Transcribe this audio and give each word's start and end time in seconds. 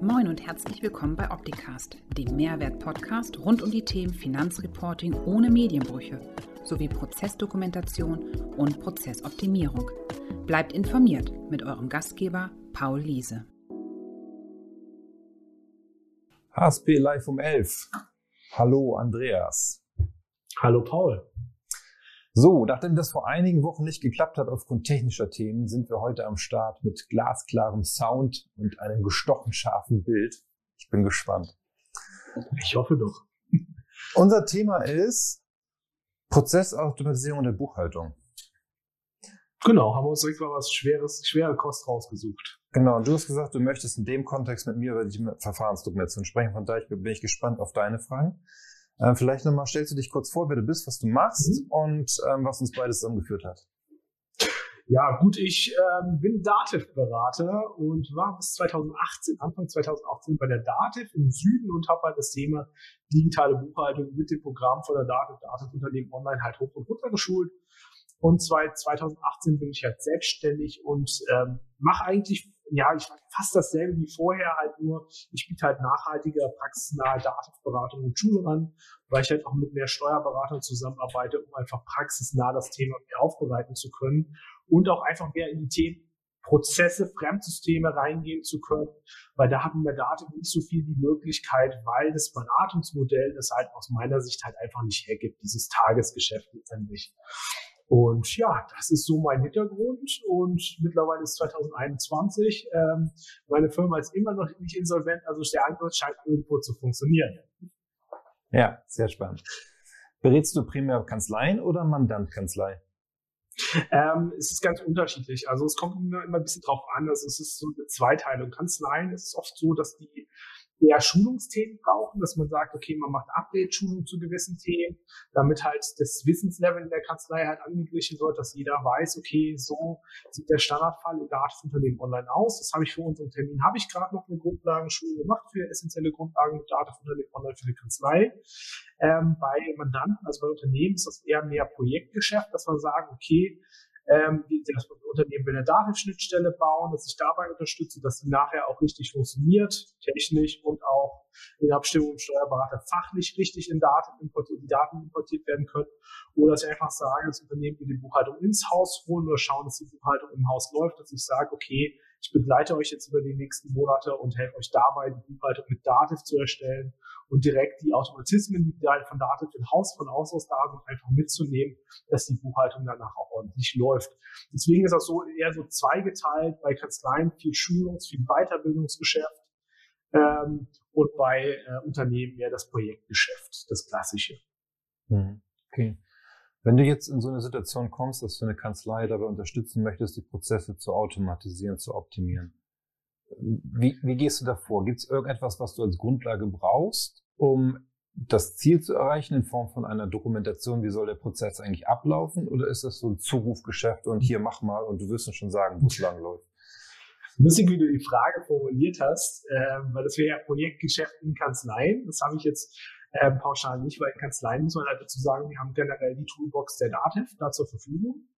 Moin 0.00 0.28
und 0.28 0.46
herzlich 0.46 0.82
willkommen 0.82 1.16
bei 1.16 1.30
Opticast, 1.30 1.96
dem 2.18 2.36
Mehrwert-Podcast 2.36 3.38
rund 3.38 3.62
um 3.62 3.70
die 3.70 3.82
Themen 3.82 4.12
Finanzreporting 4.12 5.14
ohne 5.24 5.50
Medienbrüche 5.50 6.20
sowie 6.64 6.88
Prozessdokumentation 6.88 8.18
und 8.58 8.78
Prozessoptimierung. 8.78 9.90
Bleibt 10.44 10.74
informiert 10.74 11.32
mit 11.50 11.62
eurem 11.62 11.88
Gastgeber 11.88 12.50
Paul 12.74 13.00
Liese. 13.00 13.46
HSP 16.52 16.98
Live 16.98 17.26
um 17.26 17.38
11. 17.38 17.90
Hallo 18.52 18.96
Andreas. 18.96 19.82
Hallo 20.60 20.84
Paul. 20.84 21.26
So, 22.38 22.66
nachdem 22.66 22.94
das 22.96 23.12
vor 23.12 23.26
einigen 23.26 23.62
Wochen 23.62 23.84
nicht 23.84 24.02
geklappt 24.02 24.36
hat 24.36 24.48
aufgrund 24.48 24.86
technischer 24.86 25.30
Themen, 25.30 25.68
sind 25.68 25.88
wir 25.88 26.02
heute 26.02 26.26
am 26.26 26.36
Start 26.36 26.84
mit 26.84 27.06
glasklarem 27.08 27.82
Sound 27.82 28.46
und 28.58 28.78
einem 28.78 29.02
gestochen 29.02 29.54
scharfen 29.54 30.04
Bild. 30.04 30.44
Ich 30.76 30.90
bin 30.90 31.02
gespannt. 31.02 31.56
Ich 32.62 32.76
hoffe 32.76 32.98
doch. 32.98 33.24
Unser 34.16 34.44
Thema 34.44 34.82
ist 34.82 35.42
Prozessautomatisierung 36.28 37.42
der 37.42 37.52
Buchhaltung. 37.52 38.12
Genau, 39.64 39.94
haben 39.94 40.04
wir 40.04 40.10
uns 40.10 40.20
direkt 40.20 40.38
mal 40.38 40.50
was 40.50 40.70
Schweres, 40.70 41.26
schwere 41.26 41.56
Kost 41.56 41.88
rausgesucht. 41.88 42.60
Genau, 42.72 43.00
du 43.00 43.14
hast 43.14 43.28
gesagt, 43.28 43.54
du 43.54 43.60
möchtest 43.60 43.96
in 43.96 44.04
dem 44.04 44.26
Kontext 44.26 44.66
mit 44.66 44.76
mir 44.76 44.92
über 44.92 45.06
die 45.06 45.26
Verfahrensdokumentation 45.38 46.26
sprechen. 46.26 46.52
Von 46.52 46.66
daher 46.66 46.84
bin 46.86 47.06
ich 47.06 47.22
gespannt 47.22 47.60
auf 47.60 47.72
deine 47.72 47.98
Fragen. 47.98 48.42
Äh, 48.98 49.14
vielleicht 49.14 49.44
nochmal 49.44 49.66
stellst 49.66 49.92
du 49.92 49.96
dich 49.96 50.10
kurz 50.10 50.30
vor, 50.30 50.48
wer 50.48 50.56
du 50.56 50.62
bist, 50.62 50.86
was 50.86 50.98
du 50.98 51.06
machst 51.06 51.62
mhm. 51.62 51.70
und 51.70 52.16
ähm, 52.28 52.44
was 52.44 52.60
uns 52.60 52.72
beides 52.72 53.00
zusammengeführt 53.00 53.44
hat. 53.44 53.66
Ja, 54.88 55.18
gut, 55.20 55.36
ich 55.36 55.74
ähm, 55.74 56.20
bin 56.20 56.42
Dativ-Berater 56.42 57.76
und 57.76 58.08
war 58.14 58.36
bis 58.36 58.54
2018, 58.54 59.36
Anfang 59.40 59.66
2018 59.66 60.36
bei 60.38 60.46
der 60.46 60.62
Dativ 60.62 61.12
im 61.14 61.28
Süden 61.28 61.72
und 61.72 61.88
habe 61.88 62.02
halt 62.04 62.16
das 62.16 62.30
Thema 62.30 62.68
digitale 63.12 63.56
Buchhaltung 63.56 64.14
mit 64.14 64.30
dem 64.30 64.40
Programm 64.42 64.84
von 64.86 64.94
der 64.94 65.04
Dativ, 65.04 65.40
Dativ-Unternehmen 65.40 66.12
online 66.12 66.40
halt 66.40 66.60
hoch 66.60 66.72
und 66.74 66.88
runter 66.88 67.10
geschult. 67.10 67.50
Und 68.20 68.40
seit 68.40 68.78
2018 68.78 69.58
bin 69.58 69.70
ich 69.70 69.82
halt 69.84 70.00
selbstständig 70.00 70.80
und 70.84 71.10
ähm, 71.32 71.58
mache 71.78 72.04
eigentlich 72.04 72.54
ja, 72.70 72.94
ich 72.96 73.06
fast 73.34 73.54
dasselbe 73.54 73.96
wie 73.96 74.12
vorher, 74.14 74.56
halt 74.58 74.72
nur, 74.80 75.06
ich 75.32 75.46
biete 75.48 75.66
halt 75.66 75.80
nachhaltige, 75.80 76.40
praxisnahe 76.58 77.20
Datenberatung 77.20 78.04
und 78.04 78.18
Schulung 78.18 78.46
an, 78.46 78.74
weil 79.08 79.22
ich 79.22 79.30
halt 79.30 79.46
auch 79.46 79.54
mit 79.54 79.72
mehr 79.72 79.86
Steuerberatern 79.86 80.60
zusammenarbeite, 80.60 81.40
um 81.40 81.54
einfach 81.54 81.84
praxisnah 81.84 82.52
das 82.52 82.70
Thema 82.70 82.96
mehr 83.08 83.20
aufbereiten 83.20 83.74
zu 83.74 83.90
können 83.90 84.36
und 84.68 84.88
auch 84.88 85.02
einfach 85.02 85.32
mehr 85.34 85.50
in 85.50 85.60
die 85.60 85.68
Themen 85.68 86.06
Prozesse, 86.46 87.12
Fremdsysteme 87.18 87.94
reingehen 87.94 88.44
zu 88.44 88.60
können, 88.60 88.88
weil 89.34 89.48
da 89.48 89.64
haben 89.64 89.82
wir 89.82 89.92
Daten 89.94 90.26
nicht 90.36 90.50
so 90.50 90.60
viel 90.60 90.84
die 90.84 90.94
Möglichkeit, 90.96 91.74
weil 91.84 92.12
das 92.12 92.32
Beratungsmodell 92.32 93.34
das 93.34 93.50
halt 93.50 93.68
aus 93.74 93.90
meiner 93.90 94.20
Sicht 94.20 94.44
halt 94.44 94.54
einfach 94.62 94.82
nicht 94.84 95.06
hergibt, 95.08 95.42
dieses 95.42 95.68
Tagesgeschäft 95.68 96.48
letztendlich. 96.52 97.12
Und 97.88 98.36
ja, 98.36 98.66
das 98.76 98.90
ist 98.90 99.06
so 99.06 99.20
mein 99.20 99.42
Hintergrund. 99.42 100.22
Und 100.28 100.78
mittlerweile 100.80 101.22
ist 101.22 101.36
2021. 101.36 102.68
Ähm, 102.72 103.10
meine 103.48 103.70
Firma 103.70 103.98
ist 103.98 104.14
immer 104.14 104.34
noch 104.34 104.48
nicht 104.58 104.76
insolvent, 104.76 105.22
also 105.26 105.42
der 105.52 105.66
Ansatz 105.66 105.96
scheint 105.96 106.16
irgendwo 106.24 106.58
zu 106.58 106.74
funktionieren. 106.74 107.38
Ja, 108.50 108.82
sehr 108.86 109.08
spannend. 109.08 109.42
Berätst 110.20 110.56
du 110.56 110.64
primär 110.64 111.04
Kanzleien 111.04 111.60
oder 111.60 111.84
Mandantkanzlei? 111.84 112.80
Ähm, 113.90 114.32
es 114.36 114.50
ist 114.50 114.60
ganz 114.60 114.80
unterschiedlich. 114.82 115.48
Also 115.48 115.64
es 115.64 115.76
kommt 115.76 115.96
immer, 115.96 116.24
immer 116.24 116.38
ein 116.38 116.42
bisschen 116.42 116.62
drauf 116.62 116.80
an. 116.94 117.08
Also 117.08 117.26
es 117.26 117.40
ist 117.40 117.58
so 117.58 117.66
eine 117.76 117.86
Zweiteilung. 117.86 118.50
Kanzleien 118.50 119.12
ist 119.12 119.28
es 119.28 119.34
oft 119.34 119.56
so, 119.56 119.74
dass 119.74 119.96
die 119.96 120.28
eher 120.80 121.00
Schulungsthemen 121.00 121.78
brauchen, 121.82 122.20
dass 122.20 122.36
man 122.36 122.48
sagt, 122.48 122.74
okay, 122.74 122.96
man 122.96 123.10
macht 123.10 123.28
Update-Schulung 123.34 124.04
zu 124.04 124.18
gewissen 124.18 124.58
Themen, 124.58 124.98
damit 125.32 125.64
halt 125.64 125.84
das 125.98 126.22
Wissenslevel 126.26 126.82
in 126.82 126.90
der 126.90 127.02
Kanzlei 127.02 127.46
halt 127.46 127.60
angeglichen 127.60 128.18
wird, 128.20 128.38
dass 128.38 128.54
jeder 128.54 128.72
weiß, 128.72 129.18
okay, 129.18 129.56
so 129.56 130.00
sieht 130.30 130.48
der 130.50 130.58
Standardfall 130.58 131.18
im 131.20 131.28
Datenunternehmen 131.28 132.00
online 132.00 132.30
aus. 132.30 132.58
Das 132.58 132.72
habe 132.72 132.84
ich 132.84 132.94
für 132.94 133.02
unseren 133.02 133.30
Termin, 133.30 133.62
habe 133.64 133.78
ich 133.78 133.88
gerade 133.88 134.14
noch 134.14 134.28
eine 134.28 134.38
Grundlagenschulung 134.38 135.16
gemacht 135.18 135.46
für 135.52 135.68
essentielle 135.68 136.12
Grundlagen 136.12 136.58
mit 136.58 136.70
Datenunternehmen 136.70 137.30
online 137.32 137.56
für 137.56 137.66
die 137.66 137.74
Kanzlei. 137.74 138.32
Ähm, 139.00 139.36
bei 139.40 139.58
Mandanten, 139.76 140.24
also 140.24 140.40
bei 140.40 140.50
Unternehmen 140.50 140.94
ist 140.94 141.06
das 141.06 141.22
eher 141.24 141.44
mehr 141.44 141.66
Projektgeschäft, 141.66 142.48
dass 142.52 142.66
man 142.66 142.78
sagt, 142.78 143.12
okay, 143.12 143.60
ähm, 144.08 144.44
das 144.74 144.86
Unternehmen 144.86 145.46
will 145.46 145.56
eine 145.56 145.64
Datenschnittstelle 145.64 146.52
bauen, 146.52 146.92
dass 146.92 147.06
ich 147.06 147.16
dabei 147.16 147.50
unterstütze, 147.50 148.00
dass 148.00 148.18
sie 148.18 148.28
nachher 148.28 148.68
auch 148.68 148.80
richtig 148.80 149.12
funktioniert, 149.12 149.74
technisch 150.00 150.60
und 150.62 150.82
auch 150.84 151.24
in 151.58 151.72
Abstimmung 151.72 152.12
mit 152.12 152.20
Steuerberater 152.20 152.80
fachlich 152.88 153.34
richtig 153.36 153.70
in 153.70 153.80
Daten 153.80 154.12
importiert, 154.20 154.62
die 154.62 154.68
Daten 154.68 155.02
importiert 155.02 155.46
werden 155.46 155.66
können. 155.66 155.88
Oder 156.34 156.52
dass 156.52 156.64
ich 156.64 156.70
einfach 156.70 156.90
sage, 156.90 157.26
das 157.26 157.40
Unternehmen 157.40 157.78
will 157.80 157.88
die 157.88 158.00
Buchhaltung 158.00 158.36
ins 158.38 158.70
Haus 158.70 159.04
holen 159.08 159.26
oder 159.26 159.38
schauen, 159.38 159.64
dass 159.64 159.78
die 159.78 159.86
Buchhaltung 159.86 160.30
im 160.30 160.48
Haus 160.48 160.72
läuft, 160.72 161.00
dass 161.00 161.12
ich 161.12 161.24
sage, 161.24 161.52
okay, 161.52 161.98
ich 162.20 162.32
begleite 162.32 162.76
euch 162.76 162.90
jetzt 162.90 163.08
über 163.08 163.20
die 163.20 163.34
nächsten 163.34 163.72
Monate 163.72 164.16
und 164.16 164.36
helfe 164.36 164.56
euch 164.56 164.70
dabei, 164.70 165.10
die 165.10 165.32
Buchhaltung 165.32 165.64
mit 165.68 165.86
Dativ 165.86 166.22
zu 166.22 166.38
erstellen 166.38 166.92
und 167.28 167.44
direkt 167.44 167.82
die 167.82 167.92
Automatismen, 167.92 168.64
die 168.64 168.86
von 169.08 169.18
Dativ 169.18 169.48
in 169.54 169.64
Haus, 169.70 169.94
von 169.96 170.08
Haus 170.08 170.32
aus 170.32 170.46
da 170.46 170.56
sind, 170.70 170.80
einfach 170.86 171.10
mitzunehmen, 171.10 171.76
dass 172.08 172.26
die 172.26 172.34
Buchhaltung 172.34 172.84
danach 172.84 173.14
auch 173.16 173.30
ordentlich 173.32 173.74
läuft. 173.76 174.10
Deswegen 174.52 174.84
ist 174.84 174.92
das 174.92 175.06
so 175.06 175.24
eher 175.38 175.52
so 175.52 175.64
zweigeteilt 175.64 176.60
bei 176.62 176.74
Kanzleien 176.74 177.32
viel 177.32 177.52
Schulungs-, 177.52 178.08
viel 178.08 178.24
Weiterbildungsgeschäft 178.24 179.42
ähm, 180.12 180.68
und 180.92 181.16
bei 181.16 181.56
äh, 181.56 181.84
Unternehmen 181.84 182.36
mehr 182.36 182.50
das 182.50 182.70
Projektgeschäft, 182.70 183.66
das 183.68 183.86
klassische. 183.86 184.34
Hm, 185.08 185.42
okay. 185.72 185.98
Wenn 186.66 186.76
du 186.76 186.82
jetzt 186.82 187.06
in 187.06 187.20
so 187.20 187.28
eine 187.28 187.40
Situation 187.40 187.92
kommst, 187.92 188.24
dass 188.24 188.38
du 188.38 188.44
eine 188.44 188.56
Kanzlei 188.56 189.06
dabei 189.06 189.26
unterstützen 189.26 189.84
möchtest, 189.84 190.16
die 190.16 190.22
Prozesse 190.22 190.76
zu 190.76 190.92
automatisieren, 190.92 191.78
zu 191.78 191.94
optimieren, 191.94 192.54
wie, 193.38 193.96
wie 194.02 194.16
gehst 194.16 194.40
du 194.40 194.44
davor? 194.44 194.84
Gibt 194.84 194.98
es 194.98 195.08
irgendetwas, 195.08 195.60
was 195.60 195.76
du 195.76 195.84
als 195.84 195.96
Grundlage 195.96 196.44
brauchst, 196.48 197.24
um 197.36 197.86
das 198.14 198.56
Ziel 198.56 198.80
zu 198.80 198.94
erreichen 198.94 199.34
in 199.34 199.44
Form 199.44 199.68
von 199.68 199.84
einer 199.84 200.08
Dokumentation, 200.08 200.82
wie 200.82 200.90
soll 200.90 201.06
der 201.06 201.14
Prozess 201.14 201.60
eigentlich 201.60 201.86
ablaufen? 201.86 202.48
Oder 202.48 202.66
ist 202.66 202.82
das 202.82 202.98
so 202.98 203.10
ein 203.10 203.20
Zurufgeschäft 203.20 204.08
und 204.08 204.18
hier 204.18 204.40
mach 204.40 204.60
mal 204.60 204.82
und 204.82 205.00
du 205.00 205.08
wirst 205.08 205.28
uns 205.28 205.36
schon 205.36 205.52
sagen, 205.52 205.80
wo 205.80 205.86
es 205.86 206.00
lang 206.00 206.18
läuft? 206.18 206.48
Lustig, 207.38 207.70
wie 207.70 207.78
du 207.78 207.86
die 207.86 208.02
Frage 208.02 208.44
formuliert 208.44 208.98
hast, 209.00 209.44
äh, 209.50 209.54
weil 209.92 210.02
das 210.02 210.18
wäre 210.18 210.36
ja 210.36 210.44
Projektgeschäft 210.44 211.14
in 211.22 211.34
Kanzleien. 211.34 212.04
Das 212.06 212.18
habe 212.22 212.34
ich 212.36 212.42
jetzt 212.42 212.76
äh, 213.12 213.30
pauschal 213.30 213.80
nicht, 213.80 214.00
weil 214.00 214.12
in 214.12 214.20
Kanzleien 214.20 214.64
muss 214.64 214.74
man 214.74 214.86
halt 214.86 215.00
dazu 215.00 215.20
sagen, 215.20 215.48
wir 215.48 215.58
haben 215.58 215.72
generell 215.74 216.14
die 216.16 216.26
Toolbox 216.26 216.78
der 216.78 216.90
Dativ 216.90 217.36
da 217.38 217.50
zur 217.50 217.66
Verfügung. 217.66 218.28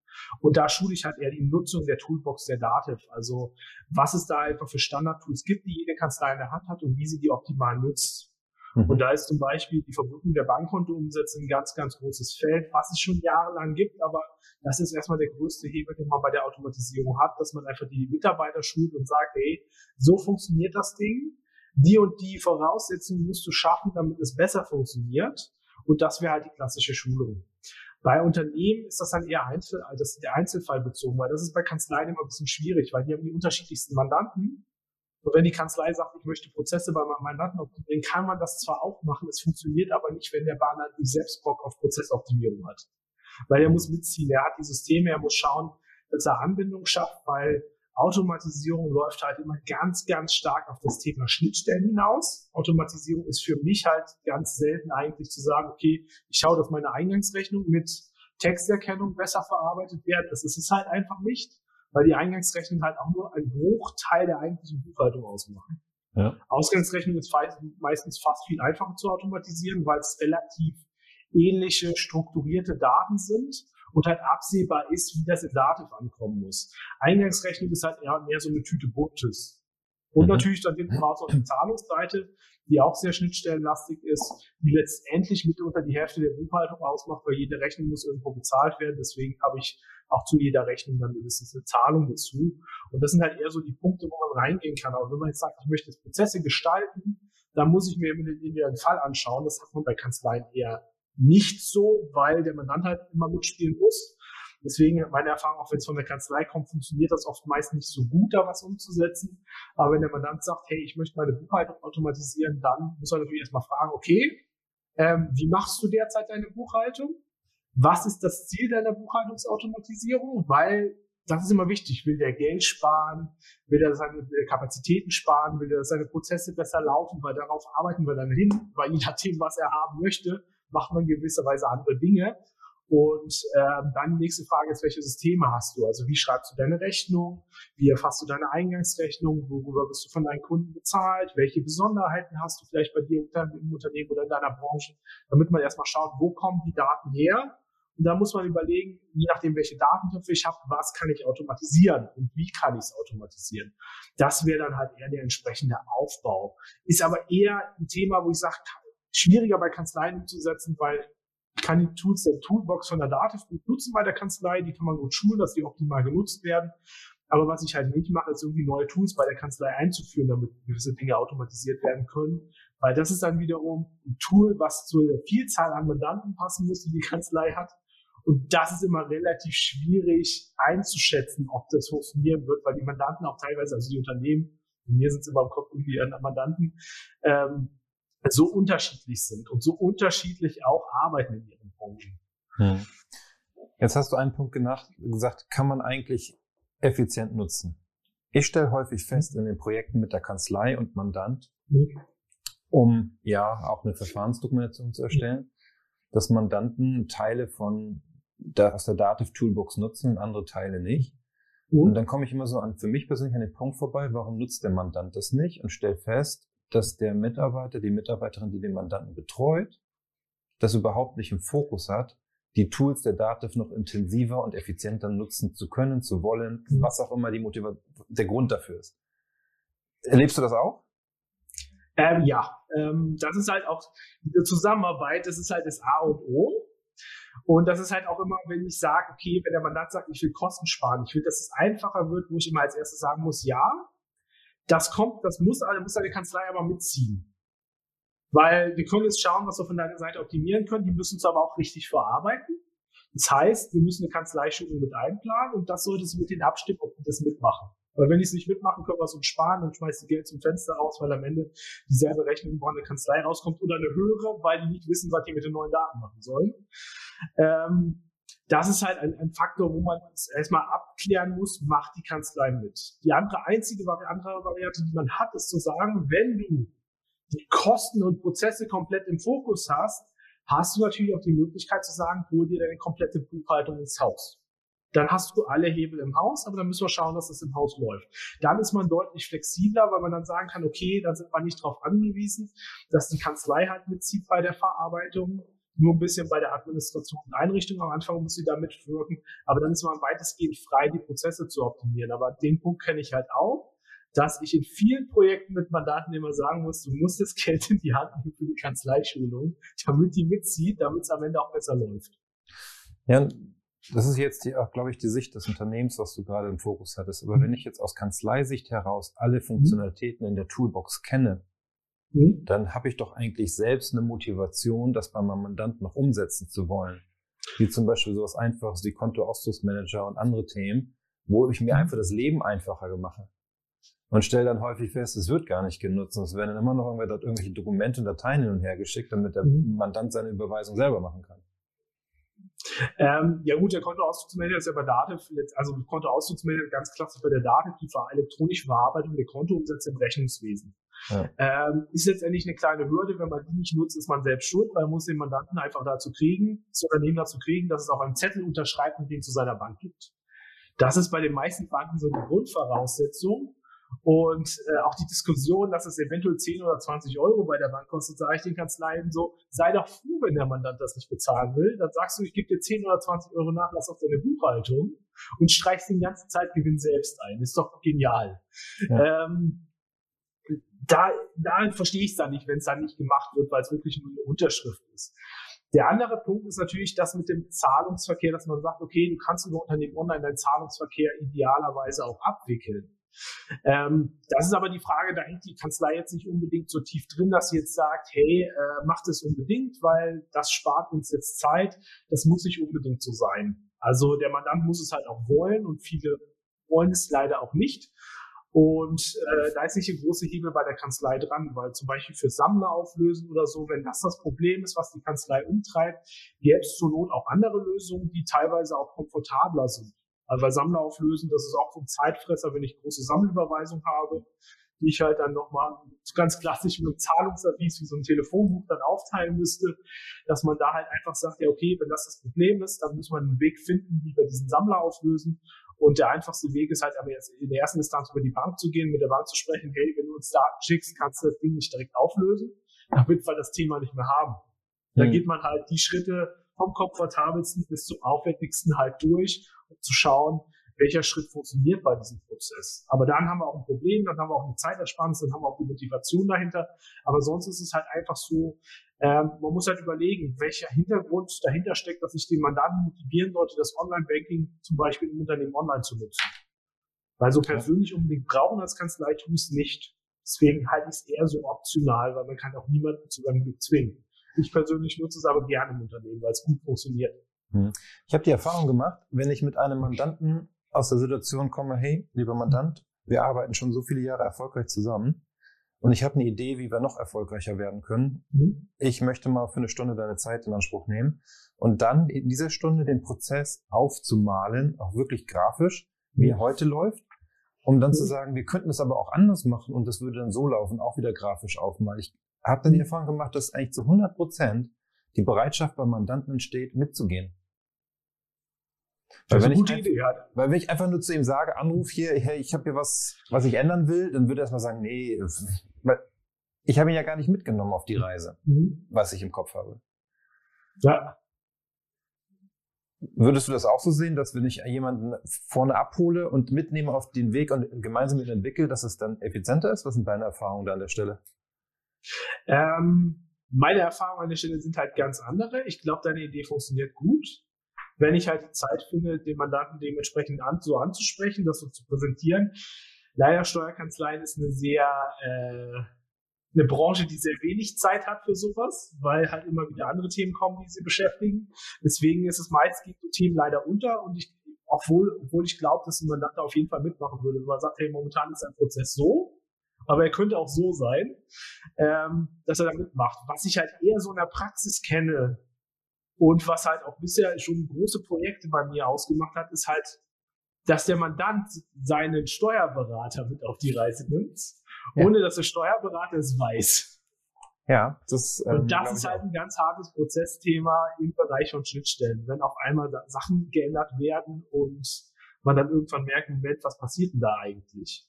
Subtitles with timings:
[0.41, 2.99] Und da schule ich halt eher die Nutzung der Toolbox der Dativ.
[3.09, 3.53] Also
[3.89, 6.97] was es da einfach für Standard-Tools gibt, die jede Kanzlei in der Hand hat und
[6.97, 8.33] wie sie die optimal nutzt.
[8.75, 8.89] Mhm.
[8.89, 12.91] Und da ist zum Beispiel die Verbuchung der Bankkontoumsätze ein ganz, ganz großes Feld, was
[12.91, 14.21] es schon jahrelang gibt, aber
[14.61, 17.87] das ist erstmal der größte Hebel, den man bei der Automatisierung hat, dass man einfach
[17.87, 19.65] die Mitarbeiter schult und sagt, hey,
[19.97, 21.37] so funktioniert das Ding
[21.81, 25.51] die und die Voraussetzungen musst du schaffen, damit es besser funktioniert.
[25.85, 27.45] Und das wäre halt die klassische Schulung.
[28.01, 31.41] Bei Unternehmen ist das dann eher Einzel, also das ist der Einzelfall bezogen, weil das
[31.41, 34.65] ist bei Kanzleien immer ein bisschen schwierig, weil die haben die unterschiedlichsten Mandanten.
[35.21, 38.59] Und wenn die Kanzlei sagt, ich möchte Prozesse bei meinem Mandanten optimieren, kann man das
[38.59, 42.65] zwar auch machen, es funktioniert aber nicht, wenn der Mandant nicht selbst Bock auf Prozessoptimierung
[42.67, 42.87] hat.
[43.49, 45.71] Weil er muss mitziehen, er hat die Systeme, er muss schauen,
[46.09, 47.63] dass er Anbindung schafft, weil
[47.99, 52.49] Automatisierung läuft halt immer ganz, ganz stark auf das Thema Schnittstellen hinaus.
[52.53, 56.93] Automatisierung ist für mich halt ganz selten eigentlich zu sagen, okay, ich schaue, dass meine
[56.93, 57.91] Eingangsrechnung mit
[58.39, 60.31] Texterkennung besser verarbeitet wird.
[60.31, 61.51] Das ist es halt einfach nicht,
[61.91, 65.81] weil die Eingangsrechnung halt auch nur ein Bruchteil der eigentlichen Buchhaltung ausmachen.
[66.13, 66.37] Ja.
[66.47, 67.35] Ausgangsrechnung ist
[67.79, 70.75] meistens fast viel einfacher zu automatisieren, weil es relativ
[71.33, 73.55] ähnliche strukturierte Daten sind
[73.93, 76.73] und halt absehbar ist, wie das in Dativ ankommen muss.
[76.99, 79.63] Eingangsrechnung ist halt eher mehr so eine Tüte Buntes.
[80.11, 80.31] Und mhm.
[80.33, 82.29] natürlich dann hinten raus auf die Zahlungsseite,
[82.69, 87.59] die auch sehr schnittstellenlastig ist, die letztendlich mitunter die Hälfte der Buchhaltung ausmacht, weil jede
[87.59, 88.95] Rechnung muss irgendwo bezahlt werden.
[88.97, 92.59] Deswegen habe ich auch zu jeder Rechnung dann mindestens eine Zahlung dazu.
[92.91, 94.93] Und das sind halt eher so die Punkte, wo man reingehen kann.
[94.93, 98.77] Aber wenn man jetzt sagt, ich möchte jetzt Prozesse gestalten, dann muss ich mir den
[98.77, 99.43] Fall anschauen.
[99.43, 104.15] Das hat man bei Kanzleien eher nicht so, weil der Mandant halt immer mitspielen muss.
[104.63, 107.87] Deswegen meine Erfahrung, auch wenn es von der Kanzlei kommt, funktioniert das oft meist nicht
[107.87, 109.41] so gut, da was umzusetzen.
[109.75, 113.41] Aber wenn der Mandant sagt, hey, ich möchte meine Buchhaltung automatisieren, dann muss man natürlich
[113.41, 114.45] erstmal fragen, okay,
[114.97, 117.15] ähm, wie machst du derzeit deine Buchhaltung?
[117.73, 120.43] Was ist das Ziel deiner Buchhaltungsautomatisierung?
[120.47, 120.95] Weil
[121.25, 122.05] das ist immer wichtig.
[122.05, 123.29] Will der Geld sparen?
[123.67, 125.59] Will er seine Kapazitäten sparen?
[125.59, 127.19] Will er seine Prozesse besser laufen?
[127.21, 131.05] Weil darauf arbeiten wir dann hin, weil je nachdem, was er haben möchte, macht man
[131.05, 132.35] gewisserweise andere Dinge.
[132.89, 135.85] Und ähm, dann die nächste Frage ist, welche Systeme hast du?
[135.85, 137.43] Also wie schreibst du deine Rechnung?
[137.75, 139.47] Wie erfasst du deine Eingangsrechnung?
[139.47, 141.31] Worüber bist du von deinen Kunden bezahlt?
[141.35, 144.93] Welche Besonderheiten hast du vielleicht bei dir im Unternehmen oder in deiner Branche?
[145.29, 147.59] Damit man erstmal schaut, wo kommen die Daten her?
[147.99, 152.07] Und da muss man überlegen, je nachdem, welche Datentöpfe ich habe, was kann ich automatisieren
[152.15, 153.75] und wie kann ich es automatisieren.
[154.15, 156.55] Das wäre dann halt eher der entsprechende Aufbau.
[156.85, 158.55] Ist aber eher ein Thema, wo ich sage,
[159.11, 161.05] schwieriger bei Kanzleien umzusetzen, weil
[161.61, 164.85] kann die Tools der Toolbox von der Dativ gut nutzen bei der Kanzlei, die kann
[164.85, 166.71] man gut schulen, dass die optimal genutzt werden.
[167.27, 170.49] Aber was ich halt nicht mache, ist irgendwie neue Tools bei der Kanzlei einzuführen, damit
[170.65, 172.41] gewisse Dinge automatisiert werden können.
[172.79, 176.91] Weil das ist dann wiederum ein Tool, was zur Vielzahl an Mandanten passen muss, die
[176.91, 177.71] die Kanzlei hat.
[178.23, 183.37] Und das ist immer relativ schwierig einzuschätzen, ob das funktionieren wird, weil die Mandanten auch
[183.37, 186.73] teilweise, also die Unternehmen, mir sind es immer im Kopf irgendwie an Mandanten,
[187.23, 187.78] ähm,
[188.27, 192.19] so unterschiedlich sind und so unterschiedlich auch arbeiten in ihren Branchen.
[192.57, 192.85] Hm.
[193.79, 196.37] Jetzt hast du einen Punkt gesagt, kann man eigentlich
[196.81, 197.79] effizient nutzen?
[198.31, 201.51] Ich stelle häufig fest in den Projekten mit der Kanzlei und Mandant,
[202.69, 205.51] um ja auch eine Verfahrensdokumentation zu erstellen,
[206.11, 208.03] dass Mandanten Teile von
[208.37, 211.15] der, aus der Dativ Toolbox nutzen und andere Teile nicht.
[211.71, 214.37] Und dann komme ich immer so an, für mich persönlich an den Punkt vorbei, warum
[214.37, 218.73] nutzt der Mandant das nicht und stelle fest, dass der Mitarbeiter, die Mitarbeiterin, die den
[218.73, 219.79] Mandanten betreut,
[220.59, 222.17] das überhaupt nicht im Fokus hat,
[222.55, 226.81] die Tools der Dativ noch intensiver und effizienter nutzen zu können, zu wollen, mhm.
[226.81, 228.97] was auch immer die Motivation, der Grund dafür ist.
[230.03, 230.83] Erlebst du das auch?
[231.95, 233.81] Ähm, ja, ähm, das ist halt auch
[234.21, 236.65] die Zusammenarbeit, das ist halt das A und O.
[237.45, 240.21] Und das ist halt auch immer, wenn ich sage, okay, wenn der Mandant sagt, ich
[240.21, 243.23] will Kosten sparen, ich will, dass es einfacher wird, wo ich immer als erstes sagen
[243.23, 243.71] muss, ja,
[244.71, 247.35] das kommt, das muss, muss deine Kanzlei aber mitziehen.
[248.31, 250.85] Weil wir können jetzt schauen, was wir von deiner Seite optimieren können.
[250.85, 252.55] Die müssen es aber auch richtig verarbeiten.
[253.13, 256.79] Das heißt, wir müssen eine Kanzleischulung mit einplanen und das sollte sie mit denen abstimmen,
[256.81, 257.69] ob die das mitmachen.
[257.95, 260.39] Weil wenn die es nicht mitmachen, können wir es uns sparen und schmeißen Geld zum
[260.39, 261.51] Fenster raus, weil am Ende
[261.89, 265.33] dieselbe Rechnung von der Kanzlei rauskommt oder eine höhere, weil die nicht wissen, was die
[265.33, 266.53] mit den neuen Daten machen sollen.
[267.37, 268.08] Ähm,
[268.49, 269.99] das ist halt ein, ein Faktor, wo man
[270.35, 272.97] erstmal abklären muss, macht die Kanzlei mit.
[273.03, 276.67] Die andere einzige andere Variante, die man hat, ist zu sagen, wenn du
[277.31, 280.03] die Kosten und Prozesse komplett im Fokus hast,
[280.47, 284.41] hast du natürlich auch die Möglichkeit zu sagen, hol dir deine komplette Buchhaltung ins Haus.
[284.93, 287.53] Dann hast du alle Hebel im Haus, aber dann müssen wir schauen, dass das im
[287.53, 288.07] Haus läuft.
[288.41, 291.63] Dann ist man deutlich flexibler, weil man dann sagen kann, okay, dann sind wir nicht
[291.63, 292.51] darauf angewiesen,
[292.89, 295.43] dass die Kanzlei halt mitzieht bei der Verarbeitung,
[295.79, 297.81] nur ein bisschen bei der Administration und Einrichtung.
[297.81, 301.63] Am Anfang muss sie da mitwirken, aber dann ist man weitestgehend frei, die Prozesse zu
[301.63, 302.11] optimieren.
[302.11, 303.73] Aber den Punkt kenne ich halt auch,
[304.13, 307.79] dass ich in vielen Projekten mit Mandaten immer sagen muss, du musst das Geld in
[307.79, 309.55] die Hand nehmen für die Kanzleischulung,
[309.85, 312.19] damit die mitzieht, damit es am Ende auch besser läuft.
[313.05, 313.27] Ja,
[313.93, 316.97] das ist jetzt, die, glaube ich, die Sicht des Unternehmens, was du gerade im Fokus
[316.97, 317.23] hattest.
[317.23, 317.43] Aber mhm.
[317.43, 321.43] wenn ich jetzt aus Kanzleisicht heraus alle Funktionalitäten in der Toolbox kenne,
[322.11, 322.43] mhm.
[322.45, 326.69] dann habe ich doch eigentlich selbst eine Motivation, das bei meinem Mandanten noch umsetzen zu
[326.69, 327.01] wollen.
[327.57, 331.81] Wie zum Beispiel sowas Einfaches wie Kontoauszugsmanager und andere Themen, wo ich mir mhm.
[331.81, 333.27] einfach das Leben einfacher mache.
[334.09, 336.17] Und stelle dann häufig fest, es wird gar nicht genutzt.
[336.17, 339.35] Und es werden dann immer noch irgendwelche Dokumente und Dateien hin und her geschickt, damit
[339.35, 339.75] der mhm.
[339.77, 341.39] Mandant seine Überweisung selber machen kann.
[342.97, 347.41] Ähm, ja gut, der Kontoauszugsmanager ist ja bei Dativ, also Kontoauszugsmanager ganz klassisch bei der
[347.41, 350.75] Dativ, die elektronische Verarbeitung der Kontoumsätze im Rechnungswesen.
[351.09, 351.29] Ja.
[351.37, 354.69] Ähm, ist letztendlich eine kleine Hürde, wenn man die nicht nutzt, ist man selbst schuld,
[354.73, 358.01] weil man muss den Mandanten einfach dazu kriegen, das Unternehmen dazu kriegen, dass es auch
[358.01, 360.11] einen Zettel unterschreibt und den zu seiner Bank gibt.
[360.77, 363.55] Das ist bei den meisten Banken so die Grundvoraussetzung.
[364.03, 367.87] Und äh, auch die Diskussion, dass es eventuell 10 oder 20 Euro bei der Bank
[367.87, 371.55] kostet, sage ich den Kanzleien so, sei doch froh, wenn der Mandant das nicht bezahlen
[371.55, 371.75] will.
[371.77, 374.93] Dann sagst du, ich gebe dir 10 oder 20 Euro Nachlass auf deine Buchhaltung
[375.39, 377.41] und streichst den ganzen Zeitgewinn selbst ein.
[377.41, 378.39] Ist doch genial.
[378.89, 379.25] Ja.
[379.25, 379.68] Ähm,
[380.89, 383.71] da, da verstehe ich es dann nicht, wenn es dann nicht gemacht wird, weil es
[383.71, 385.15] wirklich nur eine Unterschrift ist.
[385.73, 389.45] Der andere Punkt ist natürlich das mit dem Zahlungsverkehr, dass man sagt, okay, du kannst
[389.45, 392.95] über Unternehmen online deinen Zahlungsverkehr idealerweise auch abwickeln.
[393.65, 397.05] Ähm, das ist aber die Frage, da hängt die Kanzlei jetzt nicht unbedingt so tief
[397.07, 401.39] drin, dass sie jetzt sagt, hey, äh, macht es unbedingt, weil das spart uns jetzt
[401.39, 401.77] Zeit.
[402.09, 403.69] Das muss nicht unbedingt so sein.
[403.79, 406.17] Also der Mandant muss es halt auch wollen und viele
[406.67, 407.91] wollen es leider auch nicht.
[408.51, 412.15] Und äh, da ist nicht ein großer Hebel bei der Kanzlei dran, weil zum Beispiel
[412.15, 416.09] für Sammler auflösen oder so, wenn das das Problem ist, was die Kanzlei umtreibt,
[416.41, 419.93] gäbe es zur Not auch andere Lösungen, die teilweise auch komfortabler sind.
[420.25, 424.25] Also bei Sammler auflösen, das ist auch so ein Zeitfresser, wenn ich große Sammelüberweisung habe,
[424.81, 425.75] die ich halt dann nochmal
[426.15, 429.75] ganz klassisch mit einem Zahlungserwies wie so ein Telefonbuch dann aufteilen müsste,
[430.25, 433.09] dass man da halt einfach sagt, ja okay, wenn das das Problem ist, dann muss
[433.11, 435.39] man einen Weg finden, wie wir diesen Sammler auflösen
[435.79, 438.59] und der einfachste Weg ist halt aber jetzt in der ersten Instanz über die Bank
[438.59, 441.27] zu gehen, mit der Bank zu sprechen, hey, wenn du uns Daten schickst, kannst du
[441.27, 442.51] das Ding nicht direkt auflösen,
[442.89, 444.35] damit wir das Thema nicht mehr haben.
[444.95, 445.11] Da mhm.
[445.11, 450.41] geht man halt die Schritte vom komfortabelsten bis zum aufwendigsten halt durch, um zu schauen,
[450.77, 452.85] welcher Schritt funktioniert bei diesem Prozess.
[452.87, 455.41] Aber dann haben wir auch ein Problem, dann haben wir auch eine Zeitersparnis, dann haben
[455.41, 456.67] wir auch die Motivation dahinter.
[457.03, 458.57] Aber sonst ist es halt einfach so,
[459.01, 463.55] ähm, man muss halt überlegen, welcher Hintergrund dahinter steckt, dass ich den Mandanten motivieren sollte,
[463.57, 466.27] das Online-Banking zum Beispiel im Unternehmen online zu nutzen.
[467.17, 469.95] Weil so persönlich unbedingt brauchen als Kanzlei tue ich es nicht.
[470.21, 473.61] Deswegen halte ich es eher so optional, weil man kann auch niemanden zu seinem Glück
[473.61, 474.05] zwingen.
[474.37, 477.13] Ich persönlich nutze es aber gerne im Unternehmen, weil es gut funktioniert.
[477.51, 477.71] Hm.
[478.05, 482.07] Ich habe die Erfahrung gemacht, wenn ich mit einem Mandanten aus der Situation komme, hey,
[482.13, 485.25] lieber Mandant, wir arbeiten schon so viele Jahre erfolgreich zusammen
[485.79, 488.25] und ich habe eine Idee, wie wir noch erfolgreicher werden können.
[488.31, 488.69] Mhm.
[488.77, 491.21] Ich möchte mal für eine Stunde deine Zeit in Anspruch nehmen
[491.55, 496.41] und dann in dieser Stunde den Prozess aufzumalen, auch wirklich grafisch, wie er mhm.
[496.41, 497.03] heute läuft,
[497.63, 497.95] um dann mhm.
[497.95, 500.79] zu sagen, wir könnten es aber auch anders machen und das würde dann so laufen,
[500.79, 501.99] auch wieder grafisch aufmalen.
[501.99, 504.71] Ich habe dann die Erfahrung gemacht, dass eigentlich zu 100 Prozent
[505.15, 507.33] die Bereitschaft beim Mandanten entsteht, mitzugehen.
[509.27, 512.53] Weil wenn, ich, weil wenn ich einfach nur zu ihm sage, Anruf hier, hey, ich
[512.53, 515.19] habe hier was, was ich ändern will, dann würde er erstmal sagen, nee,
[516.63, 518.87] ich habe ihn ja gar nicht mitgenommen auf die Reise, mhm.
[518.89, 519.81] was ich im Kopf habe.
[520.77, 521.17] Ja.
[523.15, 525.15] Würdest du das auch so sehen, dass wenn ich jemanden
[525.47, 529.71] vorne abhole und mitnehme auf den Weg und gemeinsam mit entwickle, dass es dann effizienter
[529.71, 529.85] ist?
[529.85, 531.21] Was sind deine Erfahrungen da an der Stelle?
[532.45, 535.63] Ähm, meine Erfahrungen an der Stelle sind halt ganz andere.
[535.65, 537.25] Ich glaube, deine Idee funktioniert gut
[537.99, 541.85] wenn ich halt die Zeit finde, den Mandanten dementsprechend an, so anzusprechen, das so zu
[541.85, 542.51] präsentieren.
[543.19, 544.87] Leider Steuerkanzleien ist eine sehr
[545.21, 545.83] äh,
[546.55, 550.31] eine Branche, die sehr wenig Zeit hat für sowas, weil halt immer wieder andere Themen
[550.31, 551.51] kommen, die sie beschäftigen.
[551.83, 554.33] Deswegen ist es meist geht so Themen leider unter und ich,
[554.65, 557.77] obwohl, obwohl ich glaube, dass Mandant da auf jeden Fall mitmachen würde, wenn man sagt,
[557.79, 559.37] hey, momentan ist ein Prozess so,
[559.85, 561.13] aber er könnte auch so sein,
[561.77, 563.19] ähm, dass er da mitmacht.
[563.27, 565.39] Was ich halt eher so in der Praxis kenne,
[566.19, 569.87] und was halt auch bisher schon große Projekte bei mir ausgemacht hat, ist halt,
[570.69, 571.47] dass der Mandant
[571.81, 574.39] seinen Steuerberater mit auf die Reise nimmt,
[574.95, 575.05] ja.
[575.05, 577.01] ohne dass der Steuerberater es weiß.
[577.67, 582.23] Ja, das ähm, Und das ist halt ein ganz hartes Prozessthema im Bereich von Schnittstellen.
[582.27, 584.87] Wenn auf einmal Sachen geändert werden und
[585.41, 588.07] man dann irgendwann merkt, Moment, was passiert denn da eigentlich?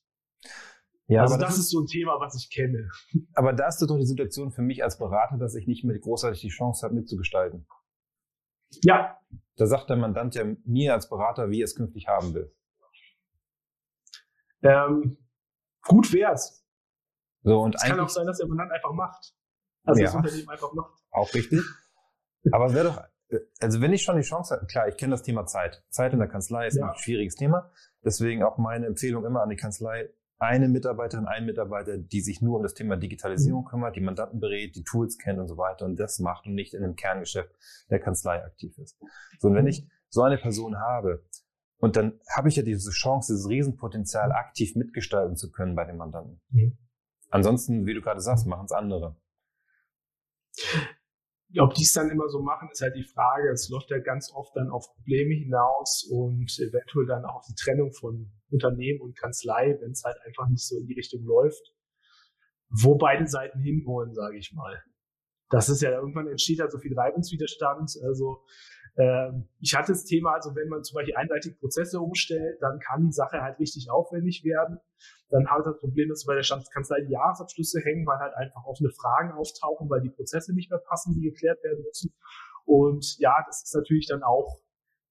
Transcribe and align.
Ja, 1.06 1.22
also 1.22 1.36
das, 1.36 1.48
das, 1.48 1.58
ist 1.58 1.70
so 1.70 1.80
ein 1.80 1.86
Thema, 1.86 2.20
was 2.20 2.36
ich 2.36 2.50
kenne. 2.50 2.88
Aber 3.34 3.52
da 3.52 3.68
ist 3.68 3.80
doch 3.82 3.96
die 3.96 4.06
Situation 4.06 4.52
für 4.52 4.62
mich 4.62 4.84
als 4.84 4.98
Berater, 4.98 5.38
dass 5.38 5.54
ich 5.54 5.66
nicht 5.66 5.84
mehr 5.84 5.98
großartig 5.98 6.40
die 6.40 6.48
Chance 6.48 6.86
habe, 6.86 6.94
mitzugestalten. 6.94 7.66
Ja. 8.84 9.18
Da 9.60 9.66
sagt 9.66 9.90
der 9.90 9.96
Mandant 9.98 10.34
ja 10.34 10.44
mir 10.64 10.94
als 10.94 11.10
Berater, 11.10 11.50
wie 11.50 11.60
er 11.60 11.64
es 11.64 11.74
künftig 11.74 12.08
haben 12.08 12.32
will. 12.32 12.50
Ähm, 14.62 15.18
gut 15.82 16.10
wär's. 16.14 16.64
So, 17.42 17.60
und 17.60 17.74
es 17.74 17.82
kann 17.82 18.00
auch 18.00 18.08
sein, 18.08 18.26
dass 18.26 18.38
der 18.38 18.48
Mandant 18.48 18.72
einfach 18.72 18.92
macht. 18.92 19.34
Also 19.84 20.00
ja, 20.00 20.06
das 20.06 20.14
Unternehmen 20.14 20.48
einfach 20.48 20.72
macht. 20.72 20.98
Auch 21.10 21.34
richtig. 21.34 21.60
Aber 22.52 22.66
es 22.66 22.72
wäre 22.72 22.84
doch, 22.84 23.02
also 23.60 23.82
wenn 23.82 23.92
ich 23.92 24.02
schon 24.02 24.16
die 24.16 24.22
Chance 24.22 24.54
habe, 24.54 24.64
klar, 24.64 24.88
ich 24.88 24.96
kenne 24.96 25.10
das 25.10 25.22
Thema 25.22 25.44
Zeit. 25.44 25.84
Zeit 25.90 26.14
in 26.14 26.20
der 26.20 26.28
Kanzlei 26.28 26.66
ist 26.66 26.78
ja. 26.78 26.88
ein 26.88 26.96
schwieriges 26.96 27.34
Thema. 27.34 27.70
Deswegen 28.02 28.42
auch 28.42 28.56
meine 28.56 28.86
Empfehlung 28.86 29.26
immer 29.26 29.42
an 29.42 29.50
die 29.50 29.56
Kanzlei, 29.56 30.08
eine 30.40 30.68
Mitarbeiterin, 30.68 31.26
ein 31.26 31.44
Mitarbeiter, 31.44 31.98
die 31.98 32.20
sich 32.22 32.40
nur 32.40 32.56
um 32.56 32.62
das 32.62 32.74
Thema 32.74 32.96
Digitalisierung 32.96 33.62
mhm. 33.64 33.68
kümmert, 33.68 33.96
die 33.96 34.00
Mandanten 34.00 34.40
berät, 34.40 34.74
die 34.74 34.84
Tools 34.84 35.18
kennt 35.18 35.38
und 35.38 35.48
so 35.48 35.58
weiter 35.58 35.84
und 35.84 35.96
das 35.96 36.18
macht 36.18 36.46
und 36.46 36.54
nicht 36.54 36.72
in 36.72 36.82
dem 36.82 36.96
Kerngeschäft 36.96 37.54
der 37.90 38.00
Kanzlei 38.00 38.42
aktiv 38.42 38.76
ist. 38.78 38.98
So, 39.38 39.48
und 39.48 39.54
wenn 39.54 39.66
ich 39.66 39.86
so 40.08 40.22
eine 40.22 40.38
Person 40.38 40.78
habe, 40.78 41.24
und 41.76 41.96
dann 41.96 42.20
habe 42.34 42.48
ich 42.48 42.56
ja 42.56 42.62
diese 42.62 42.90
Chance, 42.90 43.32
dieses 43.32 43.48
Riesenpotenzial 43.48 44.32
aktiv 44.32 44.76
mitgestalten 44.76 45.36
zu 45.36 45.50
können 45.50 45.74
bei 45.74 45.84
den 45.84 45.96
Mandanten. 45.96 46.40
Mhm. 46.50 46.78
Ansonsten, 47.30 47.86
wie 47.86 47.94
du 47.94 48.00
gerade 48.00 48.20
sagst, 48.20 48.46
machen 48.46 48.64
es 48.64 48.72
andere. 48.72 49.16
Ob 51.58 51.74
die 51.74 51.82
es 51.82 51.92
dann 51.92 52.10
immer 52.10 52.28
so 52.28 52.42
machen, 52.42 52.68
ist 52.70 52.80
halt 52.80 52.94
die 52.94 53.02
Frage. 53.02 53.50
Es 53.50 53.68
läuft 53.68 53.90
ja 53.90 53.98
ganz 53.98 54.32
oft 54.32 54.54
dann 54.54 54.70
auf 54.70 54.86
Probleme 54.94 55.34
hinaus 55.34 56.08
und 56.10 56.50
eventuell 56.58 57.06
dann 57.06 57.24
auch 57.24 57.42
die 57.48 57.54
Trennung 57.54 57.92
von 57.92 58.30
Unternehmen 58.50 59.00
und 59.00 59.16
Kanzlei, 59.16 59.76
wenn 59.80 59.90
es 59.90 60.04
halt 60.04 60.16
einfach 60.24 60.48
nicht 60.48 60.66
so 60.66 60.78
in 60.78 60.86
die 60.86 60.94
Richtung 60.94 61.24
läuft, 61.24 61.74
wo 62.68 62.96
beide 62.96 63.26
Seiten 63.26 63.60
hinwollen, 63.60 64.14
sage 64.14 64.38
ich 64.38 64.52
mal. 64.52 64.82
Das 65.48 65.68
ist 65.68 65.82
ja 65.82 65.90
irgendwann 65.90 66.28
entsteht 66.28 66.60
da 66.60 66.70
so 66.70 66.78
viel 66.78 66.96
Reibungswiderstand. 66.96 67.90
Also 68.04 68.44
ich 69.60 69.74
hatte 69.74 69.92
das 69.92 70.04
Thema, 70.04 70.34
also 70.34 70.54
wenn 70.54 70.68
man 70.68 70.82
zum 70.82 70.96
Beispiel 70.96 71.16
einseitig 71.16 71.58
Prozesse 71.58 72.00
umstellt, 72.00 72.58
dann 72.60 72.78
kann 72.80 73.04
die 73.04 73.12
Sache 73.12 73.40
halt 73.40 73.58
richtig 73.58 73.90
aufwendig 73.90 74.44
werden. 74.44 74.78
Dann 75.30 75.48
halt 75.50 75.66
das 75.66 75.78
Problem, 75.78 76.08
dass 76.08 76.24
bei 76.26 76.34
der 76.34 76.42
Staatskanzlei 76.42 77.02
die 77.02 77.12
Jahresabschlüsse 77.12 77.80
hängen, 77.80 78.06
weil 78.06 78.18
halt 78.18 78.34
einfach 78.34 78.64
offene 78.64 78.90
Fragen 78.90 79.32
auftauchen, 79.32 79.88
weil 79.88 80.00
die 80.00 80.10
Prozesse 80.10 80.54
nicht 80.54 80.70
mehr 80.70 80.80
passen, 80.80 81.14
die 81.14 81.20
geklärt 81.20 81.62
werden 81.62 81.84
müssen. 81.84 82.12
Und 82.64 83.16
ja, 83.18 83.34
das 83.46 83.62
ist 83.62 83.74
natürlich 83.74 84.06
dann 84.08 84.22
auch 84.22 84.60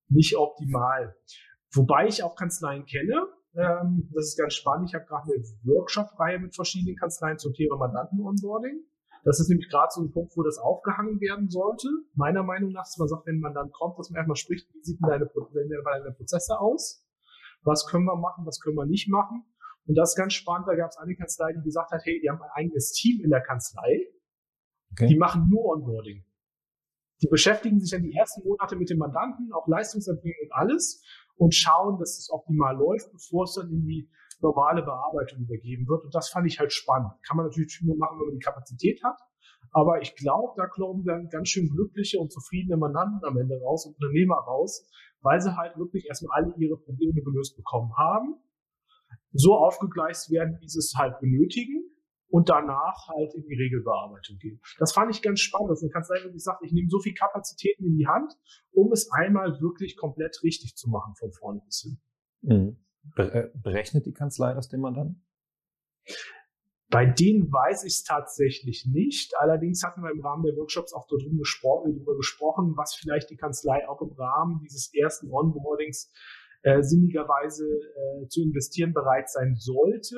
nicht 0.09 0.35
optimal. 0.35 1.15
Wobei 1.73 2.07
ich 2.07 2.23
auch 2.23 2.35
Kanzleien 2.35 2.85
kenne, 2.85 3.27
Ähm, 3.55 4.07
das 4.13 4.27
ist 4.27 4.37
ganz 4.37 4.53
spannend. 4.53 4.89
Ich 4.89 4.95
habe 4.95 5.05
gerade 5.05 5.33
eine 5.33 5.43
Workshop-Reihe 5.63 6.39
mit 6.39 6.53
verschiedenen 6.53 6.95
Kanzleien 6.95 7.39
zum 7.39 7.53
Thema 7.53 7.77
Mandanten-Onboarding. 7.77 8.83
Das 9.23 9.39
ist 9.39 9.49
nämlich 9.49 9.69
gerade 9.69 9.89
so 9.91 10.01
ein 10.01 10.11
Punkt, 10.11 10.35
wo 10.37 10.43
das 10.43 10.57
aufgehangen 10.57 11.19
werden 11.19 11.49
sollte. 11.49 11.87
Meiner 12.15 12.43
Meinung 12.43 12.71
nach, 12.71 12.83
dass 12.83 12.97
man 12.97 13.07
sagt, 13.07 13.25
wenn 13.27 13.39
man 13.39 13.53
dann 13.53 13.71
kommt, 13.71 13.99
dass 13.99 14.09
man 14.09 14.17
erstmal 14.17 14.37
spricht, 14.37 14.67
wie 14.73 14.81
sieht 14.81 14.99
denn 15.01 15.09
deine, 15.09 15.27
deine 15.27 16.11
Prozesse 16.13 16.59
aus? 16.59 17.05
Was 17.63 17.85
können 17.87 18.05
wir 18.05 18.15
machen, 18.15 18.45
was 18.45 18.59
können 18.59 18.75
wir 18.75 18.85
nicht 18.85 19.09
machen? 19.09 19.43
Und 19.85 19.95
das 19.95 20.11
ist 20.11 20.15
ganz 20.15 20.33
spannend. 20.33 20.67
Da 20.67 20.75
gab 20.75 20.89
es 20.89 20.97
eine 20.97 21.15
Kanzlei, 21.15 21.53
die 21.53 21.61
gesagt 21.61 21.91
hat, 21.91 22.01
hey, 22.03 22.19
die 22.21 22.29
haben 22.29 22.41
ein 22.41 22.49
eigenes 22.53 22.91
Team 22.91 23.21
in 23.23 23.29
der 23.29 23.41
Kanzlei. 23.41 24.07
Okay. 24.91 25.07
Die 25.07 25.17
machen 25.17 25.49
nur 25.49 25.65
Onboarding. 25.65 26.23
Die 27.21 27.27
beschäftigen 27.27 27.79
sich 27.79 27.91
dann 27.91 28.03
die 28.03 28.15
ersten 28.15 28.47
Monate 28.47 28.77
mit 28.77 28.89
dem 28.89 28.97
Mandanten, 28.97 29.51
auch 29.51 29.67
Leistungserbringung 29.67 30.37
und 30.43 30.53
alles 30.53 31.03
und 31.35 31.53
schauen, 31.53 31.99
dass 31.99 32.17
es 32.17 32.29
optimal 32.29 32.77
läuft, 32.77 33.11
bevor 33.11 33.43
es 33.43 33.55
dann 33.55 33.69
in 33.69 33.85
die 33.85 34.09
normale 34.41 34.81
Bearbeitung 34.83 35.39
übergeben 35.39 35.87
wird. 35.87 36.05
Und 36.05 36.15
das 36.15 36.29
fand 36.29 36.47
ich 36.47 36.59
halt 36.59 36.71
spannend. 36.71 37.11
Kann 37.27 37.37
man 37.37 37.47
natürlich 37.47 37.81
nur 37.83 37.97
machen, 37.97 38.19
wenn 38.19 38.27
man 38.27 38.35
die 38.35 38.43
Kapazität 38.45 39.03
hat. 39.03 39.17
Aber 39.71 40.01
ich 40.01 40.15
glaube, 40.15 40.53
da 40.57 40.67
kommen 40.67 41.03
dann 41.05 41.29
ganz 41.29 41.49
schön 41.49 41.69
glückliche 41.69 42.19
und 42.19 42.31
zufriedene 42.31 42.77
Mandanten 42.77 43.23
am 43.23 43.37
Ende 43.37 43.59
raus 43.61 43.85
und 43.85 43.95
Unternehmer 43.95 44.35
raus, 44.35 44.87
weil 45.21 45.39
sie 45.41 45.55
halt 45.55 45.77
wirklich 45.77 46.07
erstmal 46.07 46.41
alle 46.41 46.53
ihre 46.57 46.77
Probleme 46.77 47.21
gelöst 47.21 47.55
bekommen 47.55 47.91
haben, 47.97 48.35
so 49.31 49.55
aufgegleist 49.55 50.31
werden, 50.31 50.57
wie 50.59 50.67
sie 50.67 50.79
es 50.79 50.93
halt 50.97 51.19
benötigen 51.19 51.83
und 52.29 52.49
danach 52.49 53.07
halt 53.07 53.33
in 53.35 53.43
die 53.43 53.55
Regelbearbeitung 53.55 54.37
gehen. 54.37 54.61
Das 54.77 54.93
fand 54.93 55.13
ich 55.13 55.21
ganz 55.21 55.39
spannend. 55.39 55.71
Das 55.71 55.83
kann 55.91 56.03
sein, 56.03 56.19
wenn 56.25 56.35
ich 56.35 56.43
sage, 56.43 56.65
ich 56.65 56.71
nehme 56.71 56.89
so 56.89 56.99
viel 56.99 57.13
Kapazitäten 57.13 57.85
in 57.85 57.97
die 57.97 58.07
Hand, 58.07 58.33
um 58.71 58.91
es 58.91 59.11
einmal 59.11 59.59
wirklich 59.61 59.97
komplett 59.97 60.41
richtig 60.43 60.75
zu 60.75 60.89
machen 60.89 61.13
von 61.15 61.31
vorne 61.31 61.61
bis 61.65 61.81
hin. 61.81 62.01
Mhm. 62.41 62.77
Äh, 63.17 63.49
berechnet 63.53 64.05
die 64.05 64.13
Kanzlei 64.13 64.53
das 64.53 64.69
dem 64.69 64.81
Mandanten? 64.81 65.25
Bei 66.89 67.05
denen 67.05 67.51
weiß 67.51 67.83
ich 67.83 67.93
es 67.93 68.03
tatsächlich 68.03 68.87
nicht. 68.87 69.37
Allerdings 69.37 69.83
hatten 69.83 70.01
wir 70.01 70.11
im 70.11 70.21
Rahmen 70.21 70.43
der 70.43 70.55
Workshops 70.55 70.93
auch 70.93 71.07
darüber 71.07 71.37
gesprochen, 71.37 71.93
darüber 71.93 72.15
gesprochen, 72.15 72.73
was 72.75 72.95
vielleicht 72.95 73.29
die 73.29 73.37
Kanzlei 73.37 73.87
auch 73.87 74.01
im 74.01 74.11
Rahmen 74.13 74.59
dieses 74.59 74.91
ersten 74.93 75.31
Onboardings 75.31 76.11
äh, 76.63 76.81
sinnigerweise 76.81 77.65
äh, 77.65 78.27
zu 78.27 78.41
investieren 78.41 78.93
bereit 78.93 79.29
sein 79.29 79.55
sollte 79.55 80.17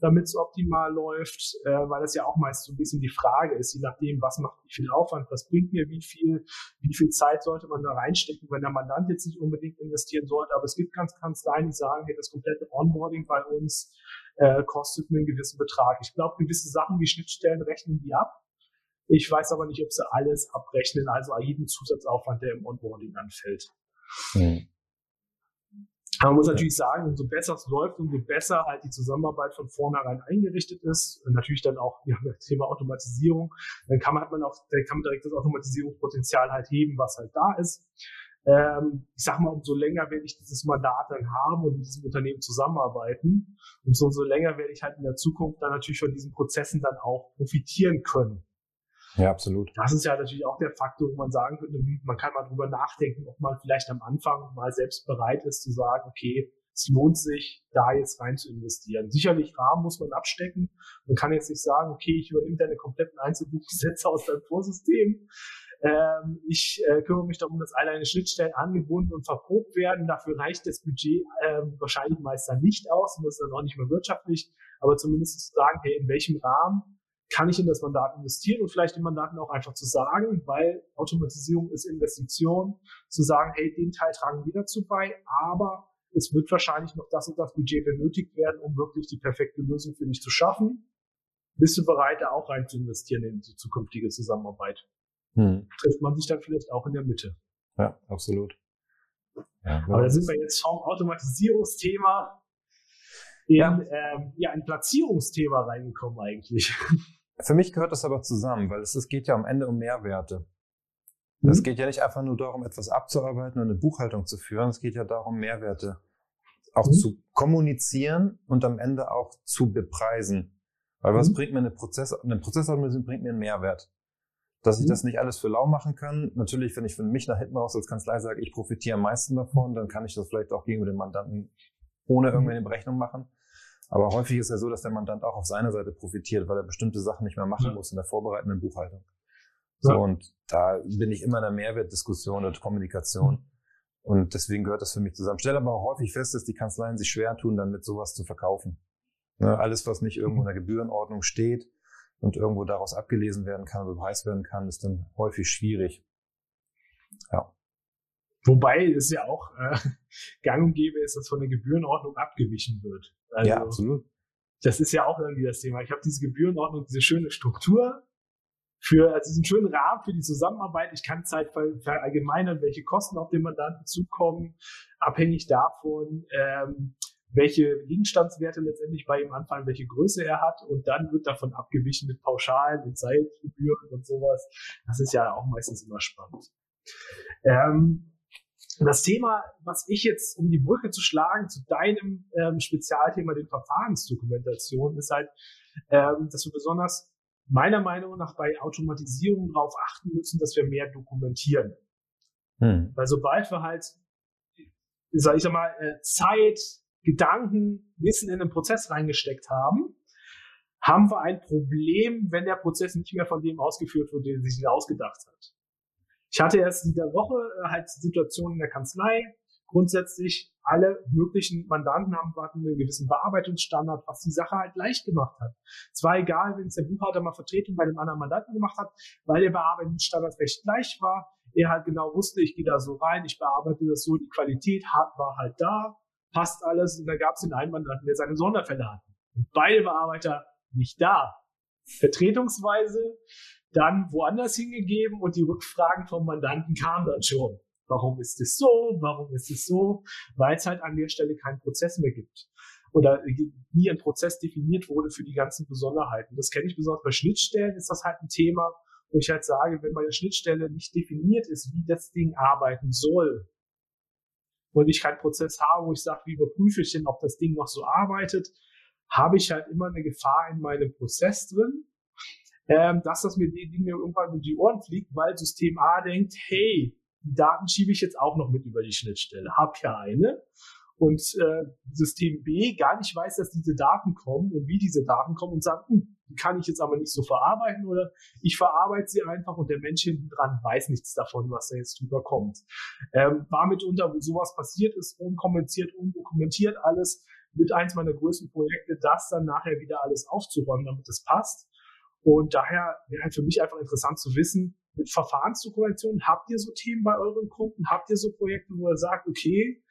damit 0.00 0.24
es 0.24 0.36
optimal 0.36 0.92
läuft, 0.92 1.56
äh, 1.64 1.70
weil 1.70 2.02
das 2.02 2.14
ja 2.14 2.24
auch 2.24 2.36
meist 2.36 2.64
so 2.64 2.72
ein 2.72 2.76
bisschen 2.76 3.00
die 3.00 3.08
Frage 3.08 3.56
ist, 3.56 3.74
je 3.74 3.80
nachdem, 3.80 4.20
was 4.20 4.38
macht 4.38 4.58
wie 4.64 4.72
viel 4.72 4.90
Aufwand, 4.90 5.26
was 5.30 5.48
bringt 5.48 5.72
mir 5.72 5.88
wie 5.88 6.02
viel, 6.02 6.44
wie 6.80 6.94
viel 6.94 7.08
Zeit 7.10 7.42
sollte 7.42 7.68
man 7.68 7.82
da 7.82 7.92
reinstecken, 7.92 8.48
wenn 8.50 8.60
der 8.60 8.70
Mandant 8.70 9.08
jetzt 9.08 9.26
nicht 9.26 9.40
unbedingt 9.40 9.78
investieren 9.80 10.26
sollte, 10.26 10.54
aber 10.54 10.64
es 10.64 10.74
gibt 10.74 10.92
ganz 10.92 11.14
Kanzleien, 11.14 11.66
die 11.66 11.72
sagen, 11.72 12.04
hey, 12.06 12.14
das 12.16 12.30
komplette 12.30 12.66
Onboarding 12.70 13.26
bei 13.26 13.42
uns 13.44 13.92
äh, 14.36 14.62
kostet 14.64 15.10
einen 15.10 15.26
gewissen 15.26 15.58
Betrag. 15.58 15.98
Ich 16.02 16.14
glaube, 16.14 16.36
gewisse 16.38 16.68
Sachen 16.68 16.98
wie 16.98 17.06
Schnittstellen 17.06 17.62
rechnen 17.62 18.00
die 18.04 18.14
ab. 18.14 18.32
Ich 19.06 19.30
weiß 19.30 19.52
aber 19.52 19.66
nicht, 19.66 19.82
ob 19.82 19.92
sie 19.92 20.02
alles 20.10 20.48
abrechnen, 20.52 21.08
also 21.08 21.32
jeden 21.38 21.66
Zusatzaufwand, 21.66 22.42
der 22.42 22.54
im 22.54 22.64
Onboarding 22.64 23.14
anfällt. 23.16 23.68
Mhm. 24.34 24.68
Man 26.24 26.36
muss 26.36 26.46
natürlich 26.46 26.74
sagen, 26.74 27.08
umso 27.08 27.26
besser 27.26 27.54
es 27.54 27.66
läuft, 27.68 27.98
umso 27.98 28.18
besser 28.18 28.64
halt 28.66 28.82
die 28.82 28.90
Zusammenarbeit 28.90 29.54
von 29.54 29.68
vornherein 29.68 30.22
eingerichtet 30.22 30.82
ist. 30.82 31.22
Und 31.26 31.34
natürlich 31.34 31.60
dann 31.60 31.76
auch 31.76 32.00
ja, 32.06 32.16
das 32.24 32.46
Thema 32.46 32.66
Automatisierung. 32.66 33.52
Dann 33.88 33.98
kann 33.98 34.14
man, 34.14 34.22
hat 34.22 34.32
man 34.32 34.42
auch, 34.42 34.54
dann 34.70 34.84
kann 34.88 34.98
man 34.98 35.02
direkt 35.02 35.26
das 35.26 35.32
Automatisierungspotenzial 35.32 36.50
halt 36.50 36.66
heben, 36.70 36.96
was 36.96 37.18
halt 37.18 37.30
da 37.34 37.54
ist. 37.58 37.84
Ähm, 38.46 39.06
ich 39.16 39.24
sag 39.24 39.38
mal, 39.40 39.50
umso 39.50 39.74
länger 39.74 40.10
werde 40.10 40.24
ich 40.24 40.38
dieses 40.38 40.64
Mandat 40.64 41.06
dann 41.10 41.26
haben 41.30 41.64
und 41.64 41.76
mit 41.78 41.86
diesem 41.86 42.04
Unternehmen 42.04 42.40
zusammenarbeiten, 42.40 43.56
umso, 43.84 44.06
umso 44.06 44.22
länger 44.22 44.56
werde 44.58 44.72
ich 44.72 44.82
halt 44.82 44.96
in 44.98 45.04
der 45.04 45.16
Zukunft 45.16 45.62
dann 45.62 45.70
natürlich 45.70 46.00
von 46.00 46.12
diesen 46.12 46.32
Prozessen 46.32 46.80
dann 46.80 46.96
auch 47.02 47.32
profitieren 47.36 48.02
können. 48.02 48.44
Ja, 49.16 49.30
absolut. 49.30 49.70
Das 49.76 49.92
ist 49.92 50.04
ja 50.04 50.16
natürlich 50.16 50.44
auch 50.44 50.58
der 50.58 50.72
Faktor, 50.76 51.08
wo 51.10 51.16
man 51.16 51.30
sagen 51.30 51.58
könnte, 51.58 51.78
hm, 51.78 52.00
man 52.04 52.16
kann 52.16 52.32
mal 52.34 52.46
drüber 52.48 52.68
nachdenken, 52.68 53.26
ob 53.28 53.38
man 53.40 53.56
vielleicht 53.60 53.88
am 53.90 54.02
Anfang 54.02 54.54
mal 54.54 54.72
selbst 54.72 55.06
bereit 55.06 55.44
ist 55.44 55.62
zu 55.62 55.70
sagen, 55.70 56.08
okay, 56.08 56.52
es 56.74 56.88
lohnt 56.92 57.16
sich, 57.16 57.64
da 57.72 57.92
jetzt 57.92 58.20
rein 58.20 58.36
zu 58.36 58.50
investieren. 58.50 59.08
Sicherlich 59.10 59.56
Rahmen 59.56 59.84
muss 59.84 60.00
man 60.00 60.12
abstecken. 60.12 60.70
Man 61.06 61.14
kann 61.14 61.32
jetzt 61.32 61.48
nicht 61.48 61.62
sagen, 61.62 61.92
okay, 61.92 62.18
ich 62.18 62.30
übernehme 62.32 62.56
deine 62.56 62.76
kompletten 62.76 63.18
Einzelbuchsätze 63.20 64.08
aus 64.08 64.26
deinem 64.26 64.42
Vorsystem. 64.48 65.28
Ähm, 65.82 66.40
ich 66.48 66.82
äh, 66.88 67.02
kümmere 67.02 67.26
mich 67.26 67.38
darum, 67.38 67.60
dass 67.60 67.72
alle 67.74 67.92
eine 67.92 68.06
Schnittstellen 68.06 68.52
angebunden 68.54 69.12
und 69.12 69.24
verprobt 69.24 69.76
werden. 69.76 70.06
Dafür 70.06 70.36
reicht 70.38 70.66
das 70.66 70.82
Budget 70.82 71.24
ähm, 71.46 71.76
wahrscheinlich 71.78 72.18
meist 72.20 72.48
dann 72.48 72.60
nicht 72.60 72.90
aus 72.90 73.18
und 73.18 73.28
ist 73.28 73.40
dann 73.40 73.52
auch 73.52 73.62
nicht 73.62 73.76
mehr 73.76 73.88
wirtschaftlich. 73.88 74.50
Aber 74.80 74.96
zumindest 74.96 75.48
zu 75.48 75.52
sagen, 75.54 75.78
hey, 75.82 75.98
in 76.00 76.08
welchem 76.08 76.40
Rahmen 76.42 76.93
kann 77.34 77.48
ich 77.48 77.58
in 77.58 77.66
das 77.66 77.82
Mandat 77.82 78.16
investieren 78.16 78.62
und 78.62 78.68
vielleicht 78.68 78.94
den 78.94 79.02
Mandaten 79.02 79.38
auch 79.38 79.50
einfach 79.50 79.74
zu 79.74 79.84
sagen, 79.86 80.42
weil 80.46 80.84
Automatisierung 80.94 81.68
ist 81.70 81.84
Investition, 81.84 82.78
zu 83.08 83.22
sagen, 83.22 83.52
hey, 83.56 83.74
den 83.74 83.90
Teil 83.90 84.12
tragen 84.12 84.44
wir 84.44 84.52
dazu 84.52 84.86
bei, 84.86 85.16
aber 85.42 85.88
es 86.12 86.32
wird 86.32 86.48
wahrscheinlich 86.52 86.94
noch 86.94 87.08
das 87.10 87.26
und 87.26 87.36
das 87.36 87.52
Budget 87.54 87.84
benötigt 87.84 88.36
werden, 88.36 88.60
um 88.60 88.76
wirklich 88.76 89.08
die 89.08 89.18
perfekte 89.18 89.62
Lösung 89.62 89.96
für 89.96 90.06
dich 90.06 90.20
zu 90.20 90.30
schaffen. 90.30 90.88
Bist 91.56 91.76
du 91.76 91.84
bereit, 91.84 92.20
da 92.20 92.30
auch 92.30 92.48
rein 92.48 92.68
zu 92.68 92.76
investieren 92.76 93.24
in 93.24 93.40
die 93.40 93.56
zukünftige 93.56 94.08
Zusammenarbeit? 94.10 94.86
Hm. 95.34 95.68
Trifft 95.80 96.00
man 96.02 96.14
sich 96.14 96.28
dann 96.28 96.40
vielleicht 96.40 96.70
auch 96.70 96.86
in 96.86 96.92
der 96.92 97.02
Mitte. 97.02 97.36
Ja, 97.76 97.98
absolut. 98.06 98.56
Ja, 99.64 99.84
aber 99.88 100.02
da 100.02 100.08
sind 100.08 100.28
wir 100.28 100.40
jetzt 100.40 100.60
vom 100.60 100.78
Automatisierungsthema 100.78 102.40
in 103.46 103.56
ja. 103.56 103.80
Ähm, 103.90 104.32
ja, 104.36 104.50
ein 104.50 104.64
Platzierungsthema 104.64 105.62
reingekommen 105.62 106.20
eigentlich. 106.20 106.72
Für 107.40 107.54
mich 107.54 107.72
gehört 107.72 107.92
das 107.92 108.04
aber 108.04 108.22
zusammen, 108.22 108.70
weil 108.70 108.80
es, 108.80 108.94
es 108.94 109.08
geht 109.08 109.26
ja 109.26 109.34
am 109.34 109.44
Ende 109.44 109.66
um 109.66 109.76
Mehrwerte. 109.78 110.46
Mhm. 111.40 111.50
Es 111.50 111.62
geht 111.62 111.78
ja 111.78 111.86
nicht 111.86 112.02
einfach 112.02 112.22
nur 112.22 112.36
darum, 112.36 112.64
etwas 112.64 112.88
abzuarbeiten 112.88 113.60
und 113.60 113.68
eine 113.68 113.78
Buchhaltung 113.78 114.26
zu 114.26 114.36
führen. 114.38 114.68
Es 114.68 114.80
geht 114.80 114.94
ja 114.94 115.04
darum, 115.04 115.38
Mehrwerte 115.38 115.98
auch 116.74 116.88
mhm. 116.88 116.92
zu 116.92 117.22
kommunizieren 117.32 118.38
und 118.46 118.64
am 118.64 118.78
Ende 118.78 119.10
auch 119.10 119.30
zu 119.44 119.72
bepreisen. 119.72 120.58
Weil 121.00 121.14
was 121.14 121.30
mhm. 121.30 121.34
bringt 121.34 121.52
mir 121.52 121.58
eine 121.60 121.70
Prozess, 121.70 122.12
eine 122.12 122.38
Prozessorganisation 122.38 123.04
bringt 123.04 123.22
mir 123.22 123.30
einen 123.30 123.38
Mehrwert. 123.38 123.90
Dass 124.62 124.78
ich 124.80 124.86
mhm. 124.86 124.90
das 124.90 125.04
nicht 125.04 125.18
alles 125.18 125.38
für 125.38 125.48
lau 125.48 125.66
machen 125.66 125.94
kann. 125.94 126.32
Natürlich, 126.34 126.76
wenn 126.76 126.84
ich 126.84 126.96
für 126.96 127.02
mich 127.02 127.28
nach 127.28 127.38
hinten 127.38 127.56
raus 127.56 127.76
als 127.76 127.86
Kanzlei 127.86 128.18
sage, 128.18 128.40
ich 128.40 128.52
profitiere 128.52 128.96
am 128.96 129.02
meisten 129.02 129.36
davon, 129.36 129.74
dann 129.74 129.88
kann 129.88 130.04
ich 130.04 130.14
das 130.14 130.28
vielleicht 130.28 130.52
auch 130.52 130.64
gegenüber 130.64 130.90
dem 130.90 130.96
Mandanten 130.96 131.50
ohne 132.06 132.28
mhm. 132.28 132.34
irgendeine 132.34 132.62
Berechnung 132.62 132.98
machen. 132.98 133.28
Aber 133.88 134.08
häufig 134.08 134.38
ist 134.38 134.50
ja 134.50 134.56
so, 134.56 134.70
dass 134.70 134.82
der 134.82 134.90
Mandant 134.90 135.24
auch 135.24 135.36
auf 135.36 135.46
seiner 135.46 135.72
Seite 135.72 135.92
profitiert, 135.92 136.48
weil 136.48 136.56
er 136.56 136.62
bestimmte 136.64 137.00
Sachen 137.00 137.24
nicht 137.24 137.36
mehr 137.36 137.46
machen 137.46 137.66
ja. 137.66 137.72
muss 137.74 137.92
in 137.92 137.96
der 137.96 138.04
vorbereitenden 138.04 138.60
Buchhaltung. 138.60 139.04
So, 139.80 139.92
ja. 139.92 139.96
und 139.98 140.34
da 140.48 140.80
bin 140.84 141.12
ich 141.12 141.22
immer 141.22 141.38
in 141.38 141.44
einer 141.44 141.54
Mehrwertdiskussion 141.54 142.44
und 142.44 142.60
Kommunikation. 142.60 143.44
Und 144.02 144.34
deswegen 144.34 144.64
gehört 144.64 144.82
das 144.82 144.92
für 144.92 145.00
mich 145.00 145.14
zusammen. 145.14 145.38
Stelle 145.38 145.58
aber 145.58 145.74
auch 145.74 145.84
häufig 145.84 146.12
fest, 146.12 146.34
dass 146.34 146.44
die 146.44 146.54
Kanzleien 146.54 146.98
sich 146.98 147.08
schwer 147.08 147.36
tun, 147.36 147.56
damit 147.56 147.84
sowas 147.84 148.14
zu 148.14 148.24
verkaufen. 148.24 148.78
Ne, 149.38 149.58
alles, 149.58 149.86
was 149.86 150.00
nicht 150.00 150.16
irgendwo 150.16 150.42
in 150.42 150.46
der 150.46 150.54
Gebührenordnung 150.54 151.22
steht 151.22 151.66
und 152.20 152.36
irgendwo 152.36 152.64
daraus 152.64 152.94
abgelesen 152.94 153.46
werden 153.46 153.66
kann, 153.66 153.86
bepreist 153.86 154.26
werden 154.26 154.42
kann, 154.42 154.68
ist 154.68 154.84
dann 154.84 155.06
häufig 155.16 155.48
schwierig. 155.48 156.04
Ja. 157.32 157.52
Wobei 158.44 158.86
es 158.86 159.10
ja 159.10 159.24
auch 159.24 159.50
äh, 159.58 159.76
gang 160.42 160.64
und 160.64 160.74
gäbe 160.74 161.00
ist, 161.00 161.16
dass 161.16 161.28
von 161.28 161.40
der 161.40 161.48
Gebührenordnung 161.48 162.16
abgewichen 162.16 162.82
wird. 162.82 163.14
Also, 163.34 163.50
ja, 163.50 163.62
absolut. 163.62 164.04
Das 164.62 164.80
ist 164.80 164.92
ja 164.92 165.04
auch 165.06 165.18
irgendwie 165.18 165.44
das 165.44 165.60
Thema. 165.60 165.82
Ich 165.82 165.90
habe 165.90 166.00
diese 166.04 166.26
Gebührenordnung, 166.26 166.86
diese 166.86 167.02
schöne 167.02 167.30
Struktur 167.30 168.02
für 168.80 169.14
also 169.14 169.30
diesen 169.30 169.44
schönen 169.44 169.74
Rahmen 169.74 170.02
für 170.04 170.12
die 170.12 170.20
Zusammenarbeit. 170.20 170.90
Ich 170.92 171.02
kann 171.02 171.22
halt 171.32 171.50
verallgemeinern, 171.82 172.60
welche 172.60 172.84
Kosten 172.84 173.18
auf 173.18 173.30
den 173.30 173.42
Mandanten 173.42 173.86
zukommen, 173.86 174.56
abhängig 175.00 175.46
davon, 175.46 176.26
ähm, 176.30 176.94
welche 177.32 177.84
Gegenstandswerte 177.86 178.60
letztendlich 178.60 179.06
bei 179.06 179.20
ihm 179.20 179.32
anfallen, 179.32 179.66
welche 179.66 179.86
Größe 179.86 180.24
er 180.24 180.40
hat 180.40 180.60
und 180.68 180.86
dann 180.86 181.10
wird 181.12 181.26
davon 181.26 181.52
abgewichen 181.52 182.06
mit 182.06 182.22
Pauschalen, 182.22 182.86
mit 182.86 182.98
Seilgebühren 182.98 183.88
und 183.90 184.06
sowas. 184.06 184.48
Das 184.86 185.00
ist 185.00 185.12
ja 185.12 185.34
auch 185.34 185.46
meistens 185.46 185.82
immer 185.84 186.00
spannend. 186.00 186.52
Ähm, 187.44 188.13
das 188.80 189.02
Thema, 189.02 189.42
was 189.64 189.84
ich 189.88 190.04
jetzt, 190.04 190.38
um 190.38 190.50
die 190.50 190.58
Brücke 190.58 190.90
zu 190.90 191.00
schlagen 191.00 191.48
zu 191.48 191.60
deinem 191.66 192.28
ähm, 192.32 192.60
Spezialthema, 192.60 193.34
den 193.34 193.46
Verfahrensdokumentation, 193.46 194.96
ist 194.96 195.10
halt, 195.10 195.28
ähm, 195.90 196.28
dass 196.30 196.44
wir 196.44 196.52
besonders 196.52 197.10
meiner 197.46 197.80
Meinung 197.80 198.16
nach 198.16 198.36
bei 198.36 198.58
Automatisierung 198.60 199.52
darauf 199.52 199.74
achten 199.86 200.10
müssen, 200.14 200.38
dass 200.38 200.56
wir 200.56 200.66
mehr 200.66 200.90
dokumentieren. 200.90 201.76
Hm. 202.60 202.92
Weil 202.94 203.06
sobald 203.06 203.50
wir 203.50 203.62
halt, 203.62 203.84
sag 205.12 205.36
ich 205.36 205.42
sag 205.42 205.52
mal, 205.52 205.74
äh, 205.78 206.00
Zeit, 206.02 206.58
Gedanken, 207.02 207.92
Wissen 207.98 208.30
in 208.30 208.38
den 208.38 208.48
Prozess 208.48 208.90
reingesteckt 208.90 209.50
haben, 209.50 209.94
haben 210.80 211.10
wir 211.10 211.20
ein 211.20 211.40
Problem, 211.40 212.28
wenn 212.30 212.44
der 212.44 212.56
Prozess 212.56 212.94
nicht 212.94 213.14
mehr 213.14 213.26
von 213.26 213.42
dem 213.42 213.60
ausgeführt 213.60 214.12
wird, 214.12 214.26
den 214.26 214.42
sich 214.42 214.66
ausgedacht 214.66 215.20
hat. 215.26 215.53
Ich 216.34 216.40
hatte 216.40 216.58
erst 216.58 216.84
in 216.84 216.94
der 216.94 217.14
Woche 217.14 217.38
äh, 217.62 217.68
halt 217.70 217.88
Situationen 217.88 218.54
in 218.54 218.58
der 218.58 218.68
Kanzlei. 218.68 219.22
grundsätzlich 219.68 220.52
alle 220.62 220.98
möglichen 221.12 221.66
Mandanten 221.68 222.14
haben 222.14 222.32
einen 222.36 222.76
gewissen 222.76 223.06
Bearbeitungsstandard, 223.06 224.02
was 224.06 224.20
die 224.20 224.30
Sache 224.30 224.56
halt 224.56 224.74
leicht 224.74 225.04
gemacht 225.04 225.38
hat. 225.40 225.52
Es 225.92 226.02
war 226.02 226.18
egal, 226.18 226.54
wenn 226.56 226.66
es 226.66 226.74
der 226.74 226.84
Buchhalter 226.84 227.20
mal 227.20 227.32
Vertretung 227.34 227.76
bei 227.76 227.84
dem 227.84 227.98
anderen 227.98 228.18
Mandanten 228.18 228.52
gemacht 228.52 228.76
hat, 228.78 228.90
weil 229.26 229.42
der 229.42 229.50
Bearbeitungsstandard 229.50 230.34
recht 230.40 230.62
gleich 230.64 230.98
war. 231.00 231.30
Er 231.54 231.70
halt 231.70 231.84
genau 231.84 232.12
wusste, 232.14 232.42
ich 232.42 232.56
gehe 232.56 232.64
da 232.64 232.80
so 232.80 232.96
rein, 232.96 233.24
ich 233.24 233.38
bearbeite 233.38 233.84
das 233.88 234.02
so, 234.02 234.16
die 234.16 234.28
Qualität 234.28 234.84
war 235.16 235.36
halt 235.38 235.54
da, 235.58 235.96
passt 236.32 236.64
alles. 236.64 236.98
Und 236.98 237.06
dann 237.06 237.18
gab 237.18 237.34
es 237.34 237.42
den 237.42 237.52
einen 237.52 237.70
Mandanten, 237.70 238.06
der 238.06 238.16
seine 238.16 238.34
Sonderfälle 238.34 238.84
hatte. 238.84 239.06
Und 239.36 239.46
beide 239.52 239.82
Bearbeiter 239.82 240.44
nicht 240.72 241.00
da. 241.00 241.32
Vertretungsweise 241.86 242.98
dann 243.74 244.08
woanders 244.10 244.56
hingegeben 244.56 245.20
und 245.20 245.36
die 245.36 245.42
Rückfragen 245.42 246.06
vom 246.06 246.24
Mandanten 246.24 246.74
kamen 246.74 247.06
dann 247.06 247.22
schon. 247.22 247.58
Warum 247.86 248.18
ist 248.20 248.40
es 248.40 248.56
so? 248.56 248.66
Warum 249.00 249.34
ist 249.34 249.50
es 249.50 249.66
so? 249.66 250.02
Weil 250.36 250.56
es 250.56 250.66
halt 250.66 250.82
an 250.82 250.96
der 250.96 251.08
Stelle 251.08 251.36
keinen 251.36 251.60
Prozess 251.60 251.98
mehr 251.98 252.12
gibt. 252.12 252.48
Oder 252.92 253.22
nie 253.72 253.90
ein 253.90 253.98
Prozess 253.98 254.38
definiert 254.38 254.88
wurde 254.88 255.10
für 255.10 255.24
die 255.24 255.34
ganzen 255.34 255.66
Besonderheiten. 255.66 256.36
Das 256.36 256.50
kenne 256.50 256.66
ich 256.66 256.76
besonders 256.76 257.02
bei 257.02 257.10
Schnittstellen, 257.10 257.76
ist 257.76 257.90
das 257.90 258.02
halt 258.04 258.16
ein 258.22 258.28
Thema, 258.28 258.72
wo 259.10 259.18
ich 259.18 259.28
halt 259.28 259.44
sage, 259.44 259.82
wenn 259.82 259.92
bei 259.92 260.04
der 260.04 260.12
Schnittstelle 260.12 260.70
nicht 260.70 260.94
definiert 260.94 261.46
ist, 261.48 261.72
wie 261.74 261.84
das 261.86 262.10
Ding 262.12 262.34
arbeiten 262.36 262.92
soll, 262.92 263.48
und 264.74 264.88
ich 264.88 265.00
keinen 265.00 265.18
Prozess 265.18 265.58
habe, 265.60 265.86
wo 265.86 265.92
ich 265.92 266.02
sage, 266.02 266.20
wie 266.26 266.34
überprüfe 266.34 266.82
ich 266.82 266.92
denn, 266.92 267.06
ob 267.06 267.20
das 267.20 267.36
Ding 267.36 267.54
noch 267.54 267.68
so 267.68 267.84
arbeitet, 267.84 268.48
habe 269.10 269.36
ich 269.36 269.50
halt 269.50 269.66
immer 269.70 269.86
eine 269.86 270.02
Gefahr 270.02 270.48
in 270.52 270.60
meinem 270.60 270.92
Prozess 270.94 271.46
drin, 271.46 271.84
ähm, 272.68 273.02
dass 273.04 273.22
das 273.22 273.36
mir 273.36 273.50
die 273.50 273.70
Dinge 273.70 273.90
irgendwann 273.90 274.30
um 274.30 274.40
die 274.40 274.56
Ohren 274.56 274.82
fliegt, 274.82 275.14
weil 275.14 275.36
System 275.36 275.78
A 275.78 276.00
denkt, 276.02 276.34
hey, 276.48 276.96
die 277.22 277.34
Daten 277.34 277.68
schiebe 277.68 277.92
ich 277.92 278.00
jetzt 278.00 278.18
auch 278.18 278.36
noch 278.36 278.50
mit 278.50 278.64
über 278.64 278.82
die 278.82 278.92
Schnittstelle. 278.92 279.50
Hab 279.56 279.80
ja 279.82 279.98
eine. 279.98 280.42
Und 280.96 281.20
äh, 281.40 281.64
System 281.92 282.42
B 282.44 282.76
gar 282.76 282.96
nicht 282.98 283.14
weiß, 283.14 283.36
dass 283.36 283.50
diese 283.50 283.74
Daten 283.74 284.14
kommen 284.14 284.52
und 284.52 284.68
wie 284.68 284.78
diese 284.78 285.04
Daten 285.04 285.34
kommen 285.34 285.54
und 285.54 285.64
sagt, 285.64 285.88
hm, 285.88 286.16
die 286.28 286.34
kann 286.34 286.60
ich 286.60 286.66
jetzt 286.66 286.80
aber 286.80 286.96
nicht 286.96 287.12
so 287.12 287.22
verarbeiten 287.22 287.86
oder 287.86 288.12
ich 288.40 288.56
verarbeite 288.56 289.08
sie 289.08 289.22
einfach 289.22 289.56
und 289.56 289.68
der 289.68 289.80
Mensch 289.80 290.02
hinten 290.02 290.28
dran 290.28 290.60
weiß 290.62 290.90
nichts 290.90 291.12
davon, 291.12 291.50
was 291.50 291.68
da 291.68 291.76
jetzt 291.76 292.00
drüber 292.00 292.22
kommt. 292.22 292.60
Ähm, 293.12 293.44
war 293.50 293.66
mitunter, 293.66 294.12
wo 294.14 294.20
sowas 294.20 294.54
passiert 294.56 294.94
ist, 294.96 295.18
unkommentiert, 295.20 295.92
undokumentiert 295.94 296.76
alles, 296.82 297.24
mit 297.56 297.72
eins 297.72 297.94
meiner 297.94 298.12
größten 298.12 298.50
Projekte, 298.50 298.98
das 299.00 299.28
dann 299.30 299.44
nachher 299.44 299.78
wieder 299.80 300.02
alles 300.02 300.26
aufzuräumen, 300.28 300.86
damit 300.86 301.08
es 301.08 301.22
passt. 301.24 301.68
Und 302.24 302.54
daher 302.54 302.96
wäre 303.08 303.22
halt 303.22 303.34
für 303.34 303.42
mich 303.42 303.62
einfach 303.62 303.78
interessant 303.78 304.18
zu 304.18 304.34
wissen, 304.34 304.76
mit 304.96 305.10
Verfahrensdokumentation, 305.10 306.22
habt 306.26 306.50
ihr 306.50 306.58
so 306.58 306.72
Themen 306.72 307.02
bei 307.02 307.16
euren 307.18 307.48
Kunden? 307.48 307.84
Habt 307.88 308.10
ihr 308.10 308.16
so 308.16 308.32
Projekte, 308.32 308.72
wo 308.76 308.88
ihr 308.88 308.96
sagt, 308.96 309.28
okay, 309.28 309.82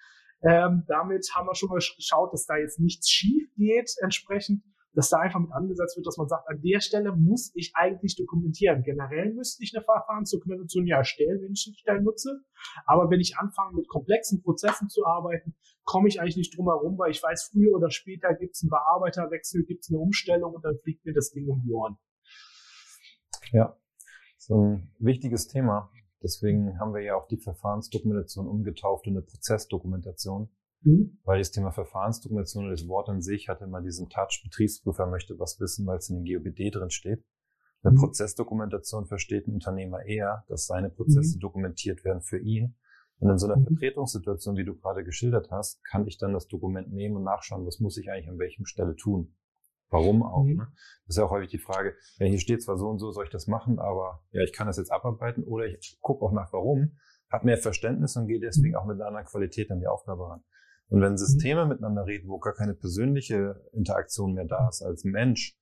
ähm, 0.41 0.83
damit 0.87 1.29
haben 1.35 1.47
wir 1.47 1.55
schon 1.55 1.69
mal 1.69 1.75
geschaut, 1.75 2.33
dass 2.33 2.45
da 2.45 2.57
jetzt 2.57 2.79
nichts 2.79 3.09
schief 3.09 3.49
geht 3.55 3.93
entsprechend, 4.01 4.63
dass 4.93 5.09
da 5.09 5.19
einfach 5.19 5.39
mit 5.39 5.51
angesetzt 5.51 5.95
wird, 5.95 6.05
dass 6.05 6.17
man 6.17 6.27
sagt, 6.27 6.47
an 6.47 6.61
der 6.61 6.79
Stelle 6.81 7.15
muss 7.15 7.51
ich 7.55 7.71
eigentlich 7.75 8.15
dokumentieren. 8.15 8.83
Generell 8.83 9.33
müsste 9.33 9.63
ich 9.63 9.73
eine 9.75 9.83
Verfahrensdokumentation 9.83 10.85
ja 10.85 10.97
erstellen, 10.97 11.41
wenn 11.41 11.53
ich 11.53 11.61
Schnittstellen 11.61 12.03
nutze. 12.03 12.41
Aber 12.85 13.09
wenn 13.09 13.19
ich 13.19 13.37
anfange, 13.37 13.75
mit 13.75 13.87
komplexen 13.87 14.41
Prozessen 14.41 14.89
zu 14.89 15.05
arbeiten, 15.05 15.55
komme 15.83 16.07
ich 16.09 16.19
eigentlich 16.19 16.37
nicht 16.37 16.57
drum 16.57 16.67
herum, 16.67 16.97
weil 16.97 17.11
ich 17.11 17.23
weiß, 17.23 17.49
früher 17.51 17.75
oder 17.75 17.89
später 17.89 18.33
gibt 18.33 18.55
es 18.55 18.63
einen 18.63 18.69
Bearbeiterwechsel, 18.69 19.63
gibt 19.63 19.83
es 19.83 19.89
eine 19.89 19.99
Umstellung 19.99 20.53
und 20.53 20.63
dann 20.63 20.77
fliegt 20.77 21.05
mir 21.05 21.13
das 21.13 21.31
Ding 21.31 21.47
um 21.47 21.61
die 21.61 21.71
Ohren. 21.71 21.97
Ja, 23.53 23.77
so 24.37 24.61
ein 24.61 24.91
wichtiges 24.99 25.47
Thema. 25.47 25.89
Deswegen 26.21 26.79
haben 26.79 26.93
wir 26.93 27.01
ja 27.01 27.15
auch 27.15 27.27
die 27.27 27.37
Verfahrensdokumentation 27.37 28.47
umgetauft 28.47 29.07
in 29.07 29.13
eine 29.13 29.21
Prozessdokumentation. 29.21 30.49
Mhm. 30.81 31.19
Weil 31.23 31.39
das 31.39 31.51
Thema 31.51 31.71
Verfahrensdokumentation 31.71 32.65
und 32.65 32.71
das 32.71 32.87
Wort 32.87 33.09
an 33.09 33.21
sich 33.21 33.47
hatte 33.47 33.63
immer 33.65 33.81
diesen 33.81 34.09
Touch, 34.09 34.41
Betriebsprüfer 34.43 35.05
möchte 35.05 35.39
was 35.39 35.59
wissen, 35.59 35.85
weil 35.85 35.97
es 35.97 36.09
in 36.09 36.23
den 36.23 36.25
GOBD 36.25 36.71
drin 36.71 36.89
steht. 36.89 37.23
Eine 37.83 37.95
mhm. 37.95 38.01
Prozessdokumentation 38.01 39.05
versteht 39.05 39.47
ein 39.47 39.53
Unternehmer 39.53 40.05
eher, 40.05 40.43
dass 40.47 40.65
seine 40.65 40.89
Prozesse 40.89 41.37
mhm. 41.37 41.41
dokumentiert 41.41 42.03
werden 42.03 42.21
für 42.21 42.39
ihn. 42.39 42.75
Und 43.19 43.29
in 43.29 43.37
so 43.37 43.47
einer 43.47 43.57
mhm. 43.57 43.65
Vertretungssituation, 43.65 44.57
wie 44.57 44.65
du 44.65 44.75
gerade 44.75 45.03
geschildert 45.03 45.51
hast, 45.51 45.83
kann 45.85 46.07
ich 46.07 46.17
dann 46.17 46.33
das 46.33 46.47
Dokument 46.47 46.91
nehmen 46.91 47.17
und 47.17 47.23
nachschauen, 47.23 47.65
was 47.65 47.79
muss 47.79 47.97
ich 47.97 48.09
eigentlich 48.09 48.29
an 48.29 48.39
welchem 48.39 48.65
Stelle 48.65 48.95
tun. 48.95 49.35
Warum 49.93 50.23
auch? 50.23 50.43
Mhm. 50.43 50.55
Ne? 50.55 50.67
Das 51.05 51.15
ist 51.15 51.17
ja 51.17 51.25
auch 51.25 51.31
häufig 51.31 51.49
die 51.49 51.59
Frage, 51.59 51.95
ja, 52.17 52.25
hier 52.25 52.39
steht 52.39 52.63
zwar 52.63 52.77
so 52.77 52.89
und 52.89 52.97
so, 52.97 53.11
soll 53.11 53.25
ich 53.25 53.29
das 53.29 53.47
machen, 53.47 53.79
aber 53.79 54.23
ja, 54.31 54.41
ich 54.41 54.51
kann 54.51 54.67
das 54.67 54.77
jetzt 54.77 54.91
abarbeiten 54.91 55.43
oder 55.43 55.67
ich 55.67 55.99
gucke 56.01 56.25
auch 56.25 56.31
nach 56.31 56.51
warum, 56.51 56.97
habe 57.31 57.45
mehr 57.45 57.57
Verständnis 57.57 58.15
und 58.17 58.27
gehe 58.27 58.39
deswegen 58.39 58.75
auch 58.75 58.85
mit 58.85 58.95
einer 58.95 59.07
anderen 59.07 59.25
Qualität 59.25 59.69
an 59.71 59.79
die 59.79 59.87
Aufgabe 59.87 60.27
ran. 60.27 60.43
Und 60.89 61.01
wenn 61.01 61.15
Systeme 61.17 61.63
mhm. 61.63 61.69
miteinander 61.69 62.07
reden, 62.07 62.27
wo 62.27 62.39
gar 62.39 62.53
keine 62.53 62.73
persönliche 62.73 63.61
Interaktion 63.71 64.33
mehr 64.33 64.45
da 64.45 64.67
ist 64.67 64.81
als 64.81 65.03
Mensch, 65.03 65.55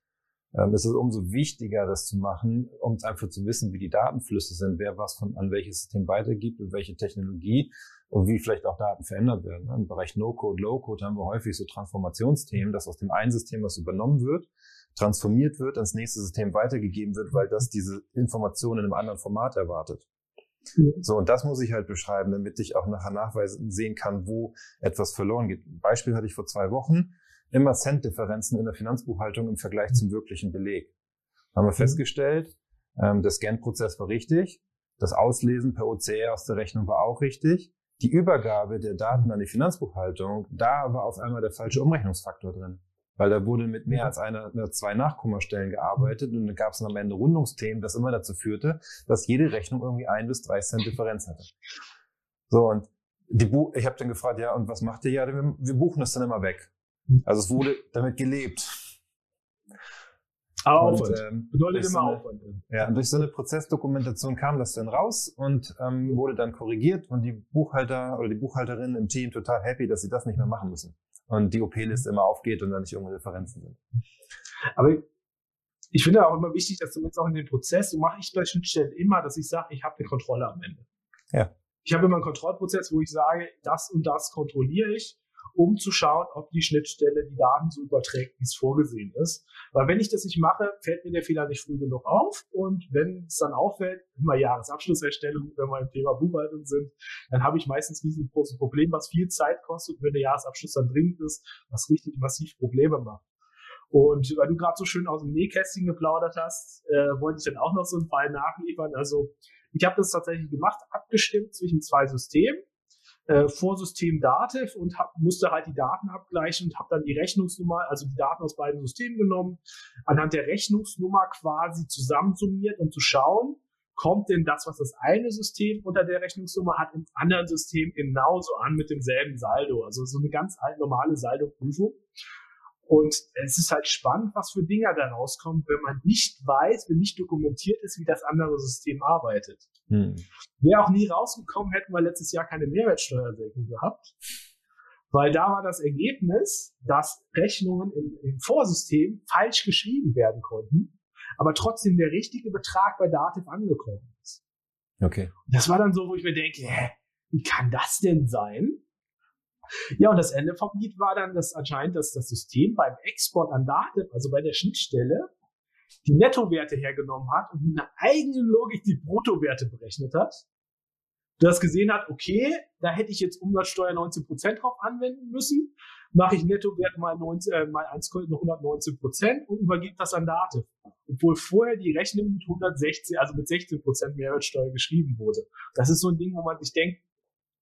ähm, 0.54 0.74
ist 0.74 0.86
es 0.86 0.94
umso 0.94 1.32
wichtiger, 1.32 1.86
das 1.86 2.06
zu 2.06 2.18
machen, 2.18 2.70
um 2.82 2.98
einfach 3.04 3.30
zu 3.30 3.46
wissen, 3.46 3.74
wie 3.74 3.80
die 3.80 3.90
Datenflüsse 3.90 4.54
sind, 4.54 4.80
wer 4.80 4.98
was 4.98 5.16
von 5.16 5.36
an 5.38 5.52
welches 5.52 5.82
System 5.82 6.08
weitergibt 6.08 6.60
und 6.60 6.72
welche 6.72 6.96
Technologie 6.96 7.72
und 8.12 8.28
wie 8.28 8.40
vielleicht 8.40 8.66
auch 8.66 8.78
Daten 8.78 9.06
verändert 9.06 9.46
werden. 9.46 9.70
Im 9.74 9.88
Bereich 9.88 10.18
No-Code, 10.18 10.62
Low-Code 10.62 11.06
haben 11.06 11.16
wir 11.16 11.24
häufig 11.24 11.56
so 11.56 11.64
Transformationsthemen, 11.66 12.74
dass 12.74 12.88
aus 12.88 12.98
dem 12.98 13.10
einen 13.10 13.32
System 13.32 13.64
was 13.64 13.78
übernommen 13.78 14.22
wird, 14.22 14.50
transformiert 14.96 15.60
wird, 15.60 15.78
ans 15.78 15.94
nächste 15.94 16.20
System 16.20 16.54
weitergegeben 16.54 17.16
wird, 17.16 17.34
weil 17.34 17.48
das 17.48 17.70
diese 17.70 18.02
Information 18.14 18.78
in 18.78 18.84
einem 18.84 18.94
anderen 18.94 19.18
Format 19.18 19.56
erwartet. 19.56 20.06
So, 21.00 21.16
und 21.18 21.30
das 21.30 21.46
muss 21.46 21.62
ich 21.62 21.72
halt 21.72 21.88
beschreiben, 21.88 22.32
damit 22.32 22.60
ich 22.60 22.76
auch 22.76 22.86
nachher 22.86 23.12
nachweisen 23.12 23.72
sehen 23.72 23.96
kann, 23.96 24.28
wo 24.28 24.54
etwas 24.82 25.14
verloren 25.14 25.48
geht. 25.48 25.66
Ein 25.66 25.80
Beispiel 25.80 26.14
hatte 26.14 26.28
ich 26.28 26.36
vor 26.36 26.46
zwei 26.46 26.70
Wochen. 26.70 27.14
Immer 27.50 27.74
Cent-Differenzen 27.74 28.60
in 28.60 28.66
der 28.66 28.74
Finanzbuchhaltung 28.74 29.48
im 29.48 29.58
Vergleich 29.58 29.94
zum 29.94 30.12
wirklichen 30.12 30.52
Beleg. 30.52 30.94
Haben 31.56 31.66
wir 31.66 31.72
mhm. 31.72 31.78
festgestellt, 31.78 32.58
ähm, 33.02 33.22
der 33.22 33.32
Scan-Prozess 33.32 34.00
war 34.00 34.10
richtig, 34.10 34.62
das 35.00 35.14
Auslesen 35.14 35.74
per 35.74 35.88
OCR 35.88 36.34
aus 36.34 36.46
der 36.46 36.58
Rechnung 36.58 36.86
war 36.88 37.02
auch 37.04 37.22
richtig. 37.22 37.74
Die 38.02 38.10
Übergabe 38.10 38.80
der 38.80 38.96
Daten 38.96 39.32
an 39.32 39.40
die 39.40 39.46
Finanzbuchhaltung, 39.46 40.48
da 40.52 40.94
war 40.94 41.04
auf 41.04 41.20
einmal 41.20 41.42
der 41.42 41.52
falsche 41.52 41.82
Umrechnungsfaktor 41.82 42.54
drin 42.54 42.80
weil 43.22 43.30
da 43.30 43.46
wurde 43.46 43.68
mit 43.68 43.86
mehr 43.86 44.06
als 44.06 44.18
einer 44.18 44.52
oder 44.52 44.72
zwei 44.72 44.96
Nachkommastellen 44.96 45.70
gearbeitet 45.70 46.34
und 46.34 46.48
dann 46.48 46.56
gab 46.56 46.74
es 46.74 46.82
am 46.82 46.96
Ende 46.96 47.14
Rundungsthemen, 47.14 47.80
das 47.80 47.94
immer 47.94 48.10
dazu 48.10 48.34
führte, 48.34 48.80
dass 49.06 49.28
jede 49.28 49.52
Rechnung 49.52 49.84
irgendwie 49.84 50.08
ein 50.08 50.28
bis 50.28 50.42
drei 50.42 50.60
Cent 50.60 50.88
Differenz 50.88 51.28
hatte. 51.28 51.44
So 52.50 52.70
und 52.70 52.90
die 53.30 53.46
Bu 53.46 53.72
ich 53.76 53.86
habe 53.86 53.96
dann 53.96 54.08
gefragt, 54.08 54.40
ja 54.40 54.56
und 54.56 54.68
was 54.68 54.82
macht 54.82 55.06
ihr? 55.06 55.12
Ja, 55.12 55.28
wir, 55.28 55.56
wir 55.56 55.74
buchen 55.76 56.00
das 56.00 56.14
dann 56.14 56.24
immer 56.24 56.42
weg. 56.42 56.72
Also 57.24 57.42
es 57.42 57.50
wurde 57.52 57.76
damit 57.94 58.18
gelebt. 58.18 58.81
Aber 60.64 60.82
Aufwand. 60.82 61.20
Ähm, 61.20 61.50
Bedeutet 61.52 61.86
immer 61.86 61.90
so 61.90 62.00
eine, 62.00 62.18
Aufwand. 62.18 62.42
Ja, 62.70 62.88
und 62.88 62.96
durch 62.96 63.10
so 63.10 63.18
eine 63.18 63.28
Prozessdokumentation 63.28 64.36
kam 64.36 64.60
das 64.60 64.74
dann 64.74 64.88
raus 64.88 65.34
und 65.36 65.74
ähm, 65.80 66.16
wurde 66.16 66.36
dann 66.36 66.52
korrigiert 66.52 67.10
und 67.10 67.24
die 67.24 67.34
Buchhalter 67.52 68.20
oder 68.20 68.30
die 68.30 68.36
Buchhalterin 68.36 68.96
im 68.96 69.08
Team 69.08 69.32
total 69.32 69.64
happy, 69.64 69.88
dass 69.88 70.02
sie 70.02 70.10
das 70.10 70.26
nicht 70.26 70.38
mehr 70.38 70.46
machen 70.46 70.70
müssen 70.70 70.96
und 71.28 71.54
die 71.54 71.62
OP-Liste 71.62 72.10
immer 72.10 72.24
aufgeht 72.24 72.62
und 72.62 72.72
dann 72.72 72.82
nicht 72.82 72.94
irgendwelche 72.94 73.18
Referenzen 73.18 73.62
sind. 73.62 73.78
Aber 74.76 74.98
ich 75.90 76.04
finde 76.04 76.28
auch 76.28 76.36
immer 76.36 76.54
wichtig, 76.54 76.78
dass 76.80 76.94
du 76.94 77.02
jetzt 77.04 77.18
auch 77.18 77.28
in 77.28 77.34
den 77.34 77.48
Prozess, 77.48 77.92
so 77.92 78.00
mache 78.00 78.18
ich 78.20 78.32
bei 78.34 78.46
Schnittstellen 78.46 78.92
immer, 78.94 79.22
dass 79.22 79.38
ich 79.38 79.48
sage, 79.48 79.68
ich 79.72 79.84
habe 79.84 79.96
eine 79.98 80.08
Kontrolle 80.08 80.48
am 80.48 80.62
Ende. 80.62 80.86
Ja. 81.32 81.56
Ich 81.84 81.94
habe 81.94 82.06
immer 82.06 82.16
einen 82.16 82.24
Kontrollprozess, 82.24 82.92
wo 82.92 83.02
ich 83.02 83.10
sage, 83.10 83.48
das 83.64 83.90
und 83.92 84.06
das 84.06 84.32
kontrolliere 84.32 84.94
ich 84.94 85.21
um 85.56 85.78
zu 85.78 85.92
schauen, 85.92 86.26
ob 86.34 86.50
die 86.52 86.62
Schnittstelle 86.62 87.26
die 87.26 87.36
Daten 87.36 87.70
so 87.70 87.82
überträgt, 87.82 88.40
wie 88.40 88.44
es 88.44 88.56
vorgesehen 88.56 89.14
ist. 89.22 89.46
Weil 89.74 89.88
wenn 89.88 90.00
ich 90.00 90.10
das 90.10 90.26
nicht 90.26 90.40
mache, 90.40 90.72
fällt 90.82 91.04
mir 91.06 91.12
der 91.12 91.24
Fehler 91.24 91.48
nicht 91.48 91.64
früh 91.64 91.78
genug 91.78 92.06
auf. 92.06 92.44
Und 92.52 92.88
wenn 92.92 93.26
es 93.28 93.38
dann 93.38 93.54
auffällt, 93.54 94.02
immer 94.18 94.36
Jahresabschlusserstellung, 94.36 95.52
wenn 95.56 95.70
wir 95.70 95.80
im 95.82 95.90
Thema 95.92 96.14
Buchhaltung 96.14 96.66
sind, 96.66 96.92
dann 97.30 97.44
habe 97.44 97.58
ich 97.58 97.68
meistens 97.68 98.04
ein 98.04 98.30
großes 98.34 98.58
Problem, 98.58 98.92
was 98.92 99.10
viel 99.10 99.28
Zeit 99.28 99.62
kostet, 99.64 100.02
wenn 100.02 100.14
der 100.14 100.22
Jahresabschluss 100.22 100.74
dann 100.74 100.88
dringend 100.88 101.20
ist, 101.22 101.46
was 101.70 101.90
richtig 101.90 102.16
massiv 102.18 102.58
Probleme 102.58 103.00
macht. 103.00 103.26
Und 103.90 104.34
weil 104.38 104.48
du 104.48 104.56
gerade 104.56 104.76
so 104.78 104.86
schön 104.86 105.08
aus 105.08 105.22
dem 105.22 105.34
Nähkästchen 105.34 105.86
geplaudert 105.86 106.36
hast, 106.38 106.86
äh, 106.88 107.20
wollte 107.20 107.40
ich 107.40 107.46
dann 107.46 107.58
auch 107.58 107.74
noch 107.74 107.84
so 107.84 107.98
einen 107.98 108.08
Fall 108.08 108.30
nachliefern. 108.30 108.96
Also 108.96 109.34
ich 109.74 109.84
habe 109.86 109.96
das 109.98 110.12
tatsächlich 110.12 110.50
gemacht, 110.50 110.80
abgestimmt 110.92 111.54
zwischen 111.54 111.82
zwei 111.82 112.08
Systemen 112.08 112.62
äh, 113.28 113.48
Vorsystem 113.48 114.20
Dativ 114.20 114.76
und 114.76 114.98
hab, 114.98 115.14
musste 115.18 115.52
halt 115.52 115.68
die 115.68 115.74
Daten 115.74 116.10
abgleichen 116.10 116.68
und 116.68 116.80
habe 116.80 116.88
dann 116.90 117.04
die 117.04 117.18
Rechnungsnummer, 117.18 117.86
also 117.90 118.08
die 118.08 118.16
Daten 118.16 118.44
aus 118.44 118.56
beiden 118.56 118.82
Systemen 118.82 119.18
genommen, 119.18 119.60
anhand 120.06 120.34
der 120.34 120.48
Rechnungsnummer 120.48 121.30
quasi 121.40 121.88
zusammensummiert, 121.88 122.80
um 122.80 122.92
zu 122.92 123.00
schauen, 123.00 123.56
kommt 123.96 124.30
denn 124.30 124.44
das, 124.44 124.66
was 124.66 124.78
das 124.78 124.94
eine 125.00 125.30
System 125.30 125.82
unter 125.84 126.04
der 126.04 126.22
Rechnungsnummer 126.22 126.74
hat, 126.78 126.94
im 126.96 127.06
anderen 127.14 127.48
System 127.48 127.92
genauso 127.94 128.56
an 128.56 128.74
mit 128.74 128.90
demselben 128.90 129.38
Saldo. 129.38 129.84
Also 129.84 130.06
so 130.06 130.18
eine 130.18 130.30
ganz 130.30 130.58
normale 130.80 131.16
Saldo-Prüfung. 131.16 131.94
Und 132.92 133.16
es 133.46 133.58
ist 133.58 133.72
halt 133.72 133.88
spannend, 133.88 134.32
was 134.34 134.52
für 134.52 134.64
Dinger 134.64 134.94
da 134.96 135.08
rauskommen, 135.10 135.64
wenn 135.68 135.82
man 135.82 136.02
nicht 136.04 136.46
weiß, 136.46 136.90
wenn 136.90 136.98
nicht 136.98 137.20
dokumentiert 137.20 137.82
ist, 137.84 138.00
wie 138.00 138.06
das 138.06 138.24
andere 138.24 138.60
System 138.60 139.02
arbeitet. 139.04 139.70
Hm. 139.92 140.16
Wäre 140.60 140.84
auch 140.84 140.90
nie 140.90 141.08
rausgekommen, 141.08 141.74
hätten 141.74 141.92
wir 141.92 142.02
letztes 142.02 142.32
Jahr 142.32 142.48
keine 142.48 142.66
Mehrwertsteuersenkung 142.66 143.68
gehabt. 143.68 144.16
Weil 145.12 145.32
da 145.32 145.52
war 145.52 145.62
das 145.62 145.82
Ergebnis, 145.82 146.74
dass 146.86 147.26
Rechnungen 147.36 147.92
im, 147.92 148.18
im 148.24 148.40
Vorsystem 148.40 149.22
falsch 149.30 149.66
geschrieben 149.66 150.16
werden 150.16 150.42
konnten, 150.42 150.98
aber 151.38 151.54
trotzdem 151.54 151.98
der 151.98 152.12
richtige 152.12 152.50
Betrag 152.52 152.98
bei 152.98 153.10
Dativ 153.10 153.46
angekommen 153.50 154.16
ist. 154.22 154.46
Okay. 155.02 155.30
Das 155.48 155.68
war 155.68 155.78
dann 155.78 155.92
so, 155.92 156.08
wo 156.08 156.16
ich 156.16 156.24
mir 156.24 156.34
denke, 156.34 156.62
hä, 156.62 156.92
wie 157.32 157.44
kann 157.44 157.70
das 157.70 158.00
denn 158.00 158.28
sein? 158.28 158.78
Ja, 159.98 160.10
und 160.10 160.18
das 160.18 160.32
Ende 160.32 160.56
vom 160.56 160.70
Lied 160.80 160.98
war 161.00 161.16
dann, 161.16 161.34
dass 161.34 161.54
anscheinend 161.54 161.96
dass 161.96 162.14
das 162.14 162.30
System 162.30 162.76
beim 162.76 162.96
Export 163.04 163.52
an 163.52 163.66
Daten, 163.66 164.10
also 164.14 164.30
bei 164.32 164.42
der 164.42 164.54
Schnittstelle, 164.54 165.30
die 166.08 166.14
Nettowerte 166.14 166.76
hergenommen 166.76 167.30
hat 167.32 167.52
und 167.54 167.64
mit 167.64 167.80
einer 167.80 167.90
eigenen 167.98 168.46
Logik 168.48 168.84
die 168.84 169.02
Bruttowerte 169.04 169.70
berechnet 169.70 170.14
hat. 170.14 170.34
Das 171.40 171.60
gesehen 171.60 171.92
hat, 171.92 172.08
okay, 172.10 172.54
da 172.82 172.92
hätte 172.92 173.12
ich 173.12 173.20
jetzt 173.20 173.42
Umsatzsteuer 173.42 173.94
19% 173.94 174.60
drauf 174.60 174.78
anwenden 174.82 175.32
müssen, 175.32 175.76
mache 176.14 176.36
ich 176.36 176.44
Nettowert 176.44 176.98
mal, 176.98 177.18
19, 177.18 177.54
äh, 177.54 177.66
mal 177.66 177.86
1,119% 177.88 179.46
und 179.48 179.60
übergebe 179.60 179.96
das 179.98 180.14
an 180.14 180.28
Dativ. 180.28 180.66
Obwohl 181.08 181.36
vorher 181.36 181.78
die 181.78 181.98
Rechnung 181.98 182.34
mit 182.34 182.44
116, 182.48 183.18
also 183.18 183.34
mit 183.34 183.48
16% 183.48 184.16
Mehrwertsteuer 184.16 184.72
geschrieben 184.72 185.18
wurde. 185.18 185.42
Das 185.74 185.90
ist 185.90 186.02
so 186.02 186.10
ein 186.10 186.18
Ding, 186.18 186.34
wo 186.36 186.44
man 186.44 186.60
sich 186.60 186.74
denkt, 186.74 187.02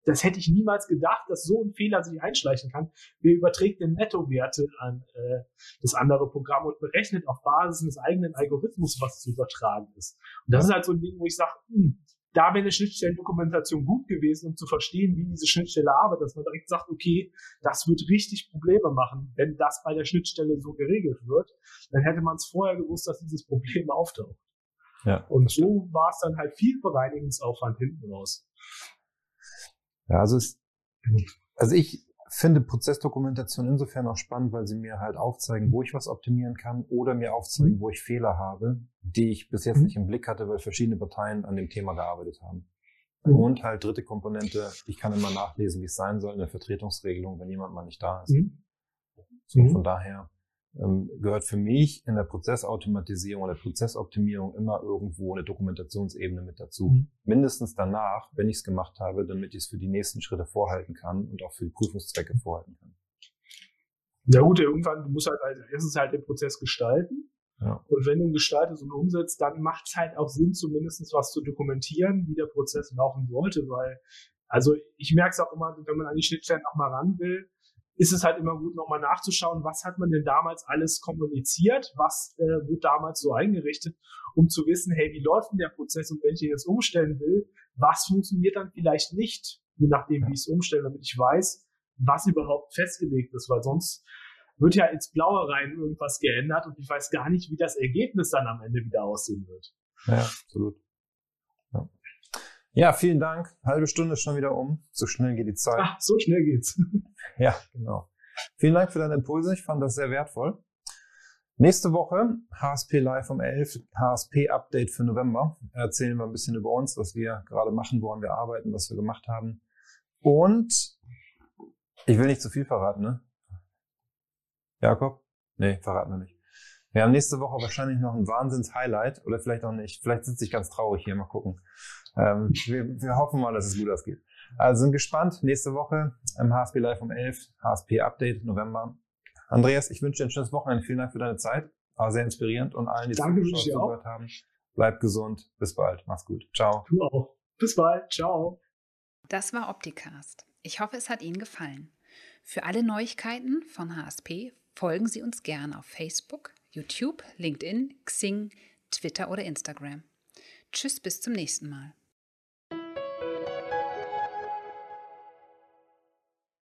das 0.05 0.23
hätte 0.23 0.39
ich 0.39 0.49
niemals 0.49 0.87
gedacht, 0.87 1.23
dass 1.27 1.43
so 1.43 1.63
ein 1.63 1.73
Fehler 1.73 2.03
sich 2.03 2.21
einschleichen 2.21 2.71
kann. 2.71 2.91
Wer 3.19 3.33
überträgt 3.33 3.81
denn 3.81 3.93
Nettowerte 3.93 4.65
an 4.79 5.03
äh, 5.13 5.39
das 5.81 5.93
andere 5.93 6.29
Programm 6.29 6.65
und 6.65 6.79
berechnet 6.79 7.27
auf 7.27 7.41
Basis 7.43 7.83
eines 7.83 7.97
eigenen 7.97 8.35
Algorithmus, 8.35 8.97
was 9.01 9.19
zu 9.19 9.31
übertragen 9.31 9.87
ist. 9.95 10.17
Und 10.47 10.53
das 10.53 10.65
ist 10.65 10.73
halt 10.73 10.85
so 10.85 10.93
ein 10.93 11.01
Ding, 11.01 11.17
wo 11.19 11.25
ich 11.25 11.35
sage, 11.35 11.51
hm, 11.67 11.99
da 12.33 12.53
wäre 12.53 12.59
eine 12.59 12.71
Schnittstellendokumentation 12.71 13.85
gut 13.85 14.07
gewesen, 14.07 14.49
um 14.49 14.55
zu 14.55 14.67
verstehen, 14.67 15.15
wie 15.17 15.25
diese 15.25 15.47
Schnittstelle 15.47 15.91
arbeitet, 15.91 16.25
dass 16.25 16.35
man 16.35 16.45
direkt 16.45 16.69
sagt, 16.69 16.89
okay, 16.89 17.31
das 17.61 17.87
wird 17.87 18.01
richtig 18.09 18.49
Probleme 18.51 18.91
machen, 18.91 19.33
wenn 19.35 19.57
das 19.57 19.81
bei 19.83 19.93
der 19.93 20.05
Schnittstelle 20.05 20.59
so 20.59 20.73
geregelt 20.73 21.19
wird. 21.25 21.49
Dann 21.91 22.03
hätte 22.03 22.21
man 22.21 22.35
es 22.35 22.45
vorher 22.45 22.77
gewusst, 22.77 23.07
dass 23.07 23.19
dieses 23.19 23.45
Problem 23.47 23.89
auftaucht. 23.89 24.37
Ja. 25.05 25.25
Und 25.27 25.49
so 25.49 25.87
war 25.91 26.09
es 26.09 26.19
dann 26.21 26.37
halt 26.37 26.55
viel 26.55 26.79
Bereinigungsaufwand 26.81 27.77
hinten 27.77 28.11
raus. 28.11 28.47
Ja, 30.09 30.19
also, 30.19 30.37
es, 30.37 30.59
also 31.55 31.75
ich 31.75 32.05
finde 32.29 32.61
Prozessdokumentation 32.61 33.67
insofern 33.67 34.07
auch 34.07 34.17
spannend, 34.17 34.51
weil 34.51 34.67
sie 34.67 34.75
mir 34.75 34.99
halt 34.99 35.17
aufzeigen, 35.17 35.71
wo 35.71 35.81
ich 35.81 35.93
was 35.93 36.07
optimieren 36.07 36.55
kann 36.55 36.85
oder 36.89 37.15
mir 37.15 37.33
aufzeigen, 37.33 37.77
mhm. 37.77 37.79
wo 37.79 37.89
ich 37.89 38.01
Fehler 38.01 38.37
habe, 38.37 38.81
die 39.01 39.31
ich 39.31 39.49
bis 39.49 39.65
jetzt 39.65 39.77
mhm. 39.77 39.83
nicht 39.83 39.95
im 39.95 40.07
Blick 40.07 40.27
hatte, 40.27 40.47
weil 40.47 40.59
verschiedene 40.59 40.97
Parteien 40.97 41.45
an 41.45 41.55
dem 41.55 41.69
Thema 41.69 41.93
gearbeitet 41.93 42.39
haben. 42.41 42.69
Mhm. 43.23 43.35
Und 43.35 43.63
halt 43.63 43.83
dritte 43.83 44.03
Komponente, 44.03 44.71
ich 44.85 44.97
kann 44.97 45.13
immer 45.13 45.31
nachlesen, 45.31 45.81
wie 45.81 45.85
es 45.85 45.95
sein 45.95 46.19
soll 46.19 46.33
in 46.33 46.39
der 46.39 46.49
Vertretungsregelung, 46.49 47.39
wenn 47.39 47.49
jemand 47.49 47.73
mal 47.73 47.85
nicht 47.85 48.01
da 48.01 48.21
ist. 48.23 48.35
So, 49.47 49.67
von 49.67 49.83
daher 49.83 50.29
gehört 50.73 51.45
für 51.45 51.57
mich 51.57 52.05
in 52.05 52.15
der 52.15 52.23
Prozessautomatisierung 52.23 53.43
oder 53.43 53.55
Prozessoptimierung 53.55 54.55
immer 54.55 54.81
irgendwo 54.83 55.35
eine 55.35 55.43
Dokumentationsebene 55.43 56.41
mit 56.41 56.59
dazu. 56.59 56.89
Mhm. 56.89 57.07
Mindestens 57.23 57.73
danach, 57.73 58.29
wenn 58.33 58.49
ich 58.49 58.57
es 58.57 58.63
gemacht 58.63 58.99
habe, 58.99 59.25
damit 59.25 59.55
ich 59.55 59.63
es 59.63 59.67
für 59.67 59.77
die 59.77 59.87
nächsten 59.87 60.21
Schritte 60.21 60.45
vorhalten 60.45 60.93
kann 60.93 61.25
und 61.25 61.41
auch 61.43 61.53
für 61.53 61.65
die 61.65 61.71
Prüfungszwecke 61.71 62.37
vorhalten 62.37 62.77
kann. 62.79 62.95
Ja 64.25 64.41
gut, 64.41 64.59
irgendwann, 64.59 65.03
du 65.03 65.09
musst 65.09 65.27
halt 65.27 65.39
als 65.41 65.57
erstes 65.71 65.95
halt 65.95 66.13
den 66.13 66.23
Prozess 66.23 66.59
gestalten. 66.59 67.31
Ja. 67.61 67.83
Und 67.87 68.05
wenn 68.05 68.19
du 68.19 68.31
gestaltest 68.31 68.83
und 68.83 68.91
umsetzt, 68.91 69.41
dann 69.41 69.61
macht 69.61 69.87
es 69.87 69.95
halt 69.95 70.15
auch 70.17 70.29
Sinn, 70.29 70.53
zumindest 70.53 71.11
was 71.13 71.31
zu 71.31 71.41
dokumentieren, 71.41 72.25
wie 72.27 72.35
der 72.35 72.45
Prozess 72.45 72.93
laufen 72.95 73.27
sollte, 73.27 73.67
weil, 73.67 73.99
also 74.47 74.75
ich 74.97 75.13
merke 75.15 75.31
es 75.31 75.39
auch 75.39 75.51
immer, 75.51 75.75
wenn 75.83 75.97
man 75.97 76.07
an 76.07 76.15
die 76.15 76.23
Schnittstellen 76.23 76.61
auch 76.71 76.77
mal 76.77 76.89
ran 76.89 77.17
will, 77.17 77.49
ist 77.99 78.13
es 78.13 78.23
halt 78.23 78.39
immer 78.39 78.57
gut, 78.57 78.75
nochmal 78.75 79.01
nachzuschauen, 79.01 79.61
was 79.65 79.83
hat 79.83 79.99
man 79.99 80.09
denn 80.09 80.23
damals 80.23 80.63
alles 80.65 81.01
kommuniziert, 81.01 81.91
was 81.97 82.33
äh, 82.37 82.45
wird 82.67 82.85
damals 82.85 83.19
so 83.19 83.33
eingerichtet, 83.33 83.97
um 84.35 84.47
zu 84.47 84.65
wissen, 84.65 84.93
hey, 84.95 85.11
wie 85.11 85.21
läuft 85.21 85.51
denn 85.51 85.57
der 85.57 85.67
Prozess 85.67 86.09
und 86.09 86.23
wenn 86.23 86.33
ich 86.33 86.41
ihn 86.41 86.49
jetzt 86.49 86.65
umstellen 86.65 87.19
will, 87.19 87.49
was 87.75 88.05
funktioniert 88.07 88.55
dann 88.55 88.71
vielleicht 88.71 89.13
nicht, 89.13 89.61
je 89.75 89.87
nachdem, 89.89 90.25
wie 90.27 90.31
ich 90.31 90.39
es 90.39 90.47
umstelle, 90.47 90.83
damit 90.83 91.01
ich 91.01 91.13
weiß, 91.17 91.67
was 91.97 92.25
überhaupt 92.25 92.73
festgelegt 92.73 93.33
ist, 93.33 93.49
weil 93.49 93.61
sonst 93.61 94.05
wird 94.59 94.75
ja 94.75 94.85
ins 94.85 95.11
Blaue 95.11 95.49
rein 95.49 95.73
irgendwas 95.77 96.19
geändert 96.19 96.67
und 96.67 96.79
ich 96.79 96.89
weiß 96.89 97.09
gar 97.09 97.29
nicht, 97.29 97.51
wie 97.51 97.57
das 97.57 97.75
Ergebnis 97.75 98.29
dann 98.29 98.47
am 98.47 98.61
Ende 98.61 98.79
wieder 98.79 99.03
aussehen 99.03 99.45
wird. 99.45 99.73
Ja, 100.05 100.19
absolut. 100.19 100.77
Ja. 102.71 102.93
Vielen 102.93 103.19
Dank. 103.19 103.55
Halbe 103.63 103.87
Stunde 103.87 104.13
ist 104.13 104.21
schon 104.21 104.35
wieder 104.35 104.55
um. 104.55 104.85
So 104.91 105.07
schnell 105.07 105.35
geht 105.35 105.47
die 105.47 105.55
Zeit. 105.55 105.79
Ach, 105.79 105.99
so 105.99 106.17
schnell 106.19 106.43
geht's. 106.43 106.79
ja, 107.37 107.55
genau. 107.73 108.09
Vielen 108.57 108.73
Dank 108.73 108.91
für 108.91 108.99
deine 108.99 109.15
Impulse. 109.15 109.53
Ich 109.53 109.63
fand 109.63 109.81
das 109.81 109.95
sehr 109.95 110.09
wertvoll. 110.09 110.63
Nächste 111.57 111.91
Woche 111.91 112.37
HSP 112.53 112.99
Live 112.99 113.29
um 113.29 113.41
11, 113.41 113.79
HSP 113.93 114.49
Update 114.49 114.91
für 114.91 115.03
November. 115.03 115.57
Erzählen 115.73 116.15
wir 116.15 116.23
ein 116.23 116.31
bisschen 116.31 116.55
über 116.55 116.71
uns, 116.71 116.95
was 116.95 117.15
wir 117.15 117.43
gerade 117.47 117.71
machen, 117.71 118.01
woran 118.01 118.21
wir 118.21 118.31
arbeiten, 118.31 118.71
was 118.71 118.89
wir 118.89 118.95
gemacht 118.95 119.27
haben. 119.27 119.61
Und 120.21 120.73
ich 122.05 122.17
will 122.17 122.27
nicht 122.27 122.41
zu 122.41 122.49
viel 122.49 122.63
verraten, 122.63 123.01
ne? 123.01 123.21
Jakob? 124.79 125.21
Nee, 125.57 125.79
verraten 125.81 126.11
wir 126.11 126.17
nicht. 126.19 126.39
Wir 126.91 127.03
haben 127.03 127.11
nächste 127.11 127.39
Woche 127.39 127.61
wahrscheinlich 127.61 127.99
noch 127.99 128.15
ein 128.15 128.25
Wahnsinns-Highlight 128.25 129.25
oder 129.25 129.39
vielleicht 129.39 129.63
auch 129.63 129.73
nicht. 129.73 130.01
Vielleicht 130.01 130.25
sitze 130.25 130.45
ich 130.45 130.51
ganz 130.51 130.69
traurig 130.69 131.03
hier. 131.03 131.15
Mal 131.15 131.27
gucken. 131.27 131.59
Ähm, 132.17 132.51
wir, 132.65 133.01
wir, 133.01 133.15
hoffen 133.17 133.39
mal, 133.39 133.53
dass 133.53 133.65
es 133.65 133.77
gut 133.77 133.89
ausgeht. 133.89 134.19
Also 134.57 134.83
sind 134.83 134.91
gespannt. 134.91 135.43
Nächste 135.43 135.73
Woche 135.73 136.15
im 136.39 136.53
HSP 136.53 136.79
Live 136.79 137.01
um 137.01 137.11
11. 137.11 137.37
HSP 137.63 138.01
Update 138.01 138.43
November. 138.43 138.97
Andreas, 139.47 139.89
ich 139.89 140.01
wünsche 140.01 140.23
dir 140.23 140.27
ein 140.27 140.31
schönes 140.31 140.51
Wochenende. 140.51 140.83
Vielen 140.83 140.99
Dank 140.99 141.11
für 141.11 141.19
deine 141.19 141.37
Zeit. 141.37 141.69
War 141.95 142.11
sehr 142.11 142.23
inspirierend 142.23 142.75
und 142.75 142.87
allen, 142.87 143.09
die 143.09 143.15
Danke, 143.15 143.43
zugehört 143.43 144.05
haben. 144.05 144.27
Bleibt 144.73 145.01
gesund. 145.01 145.51
Bis 145.59 145.75
bald. 145.75 146.03
Mach's 146.07 146.25
gut. 146.25 146.43
Ciao. 146.55 146.85
Du 146.87 147.01
auch. 147.01 147.35
Bis 147.57 147.75
bald. 147.75 148.11
Ciao. 148.11 148.61
Das 149.27 149.53
war 149.53 149.69
Opticast. 149.69 150.45
Ich 150.61 150.79
hoffe, 150.79 150.97
es 150.97 151.09
hat 151.09 151.21
Ihnen 151.21 151.39
gefallen. 151.39 151.91
Für 152.43 152.63
alle 152.63 152.83
Neuigkeiten 152.83 153.63
von 153.63 153.95
HSP 153.95 154.53
folgen 154.75 155.07
Sie 155.07 155.21
uns 155.21 155.43
gerne 155.43 155.77
auf 155.77 155.85
Facebook, 155.85 156.53
YouTube, 156.71 157.23
LinkedIn, 157.37 157.93
Xing, 158.05 158.51
Twitter 158.91 159.29
oder 159.29 159.43
Instagram. 159.43 160.03
Tschüss, 160.71 160.99
bis 160.99 161.21
zum 161.21 161.33
nächsten 161.33 161.69
Mal. 161.69 161.93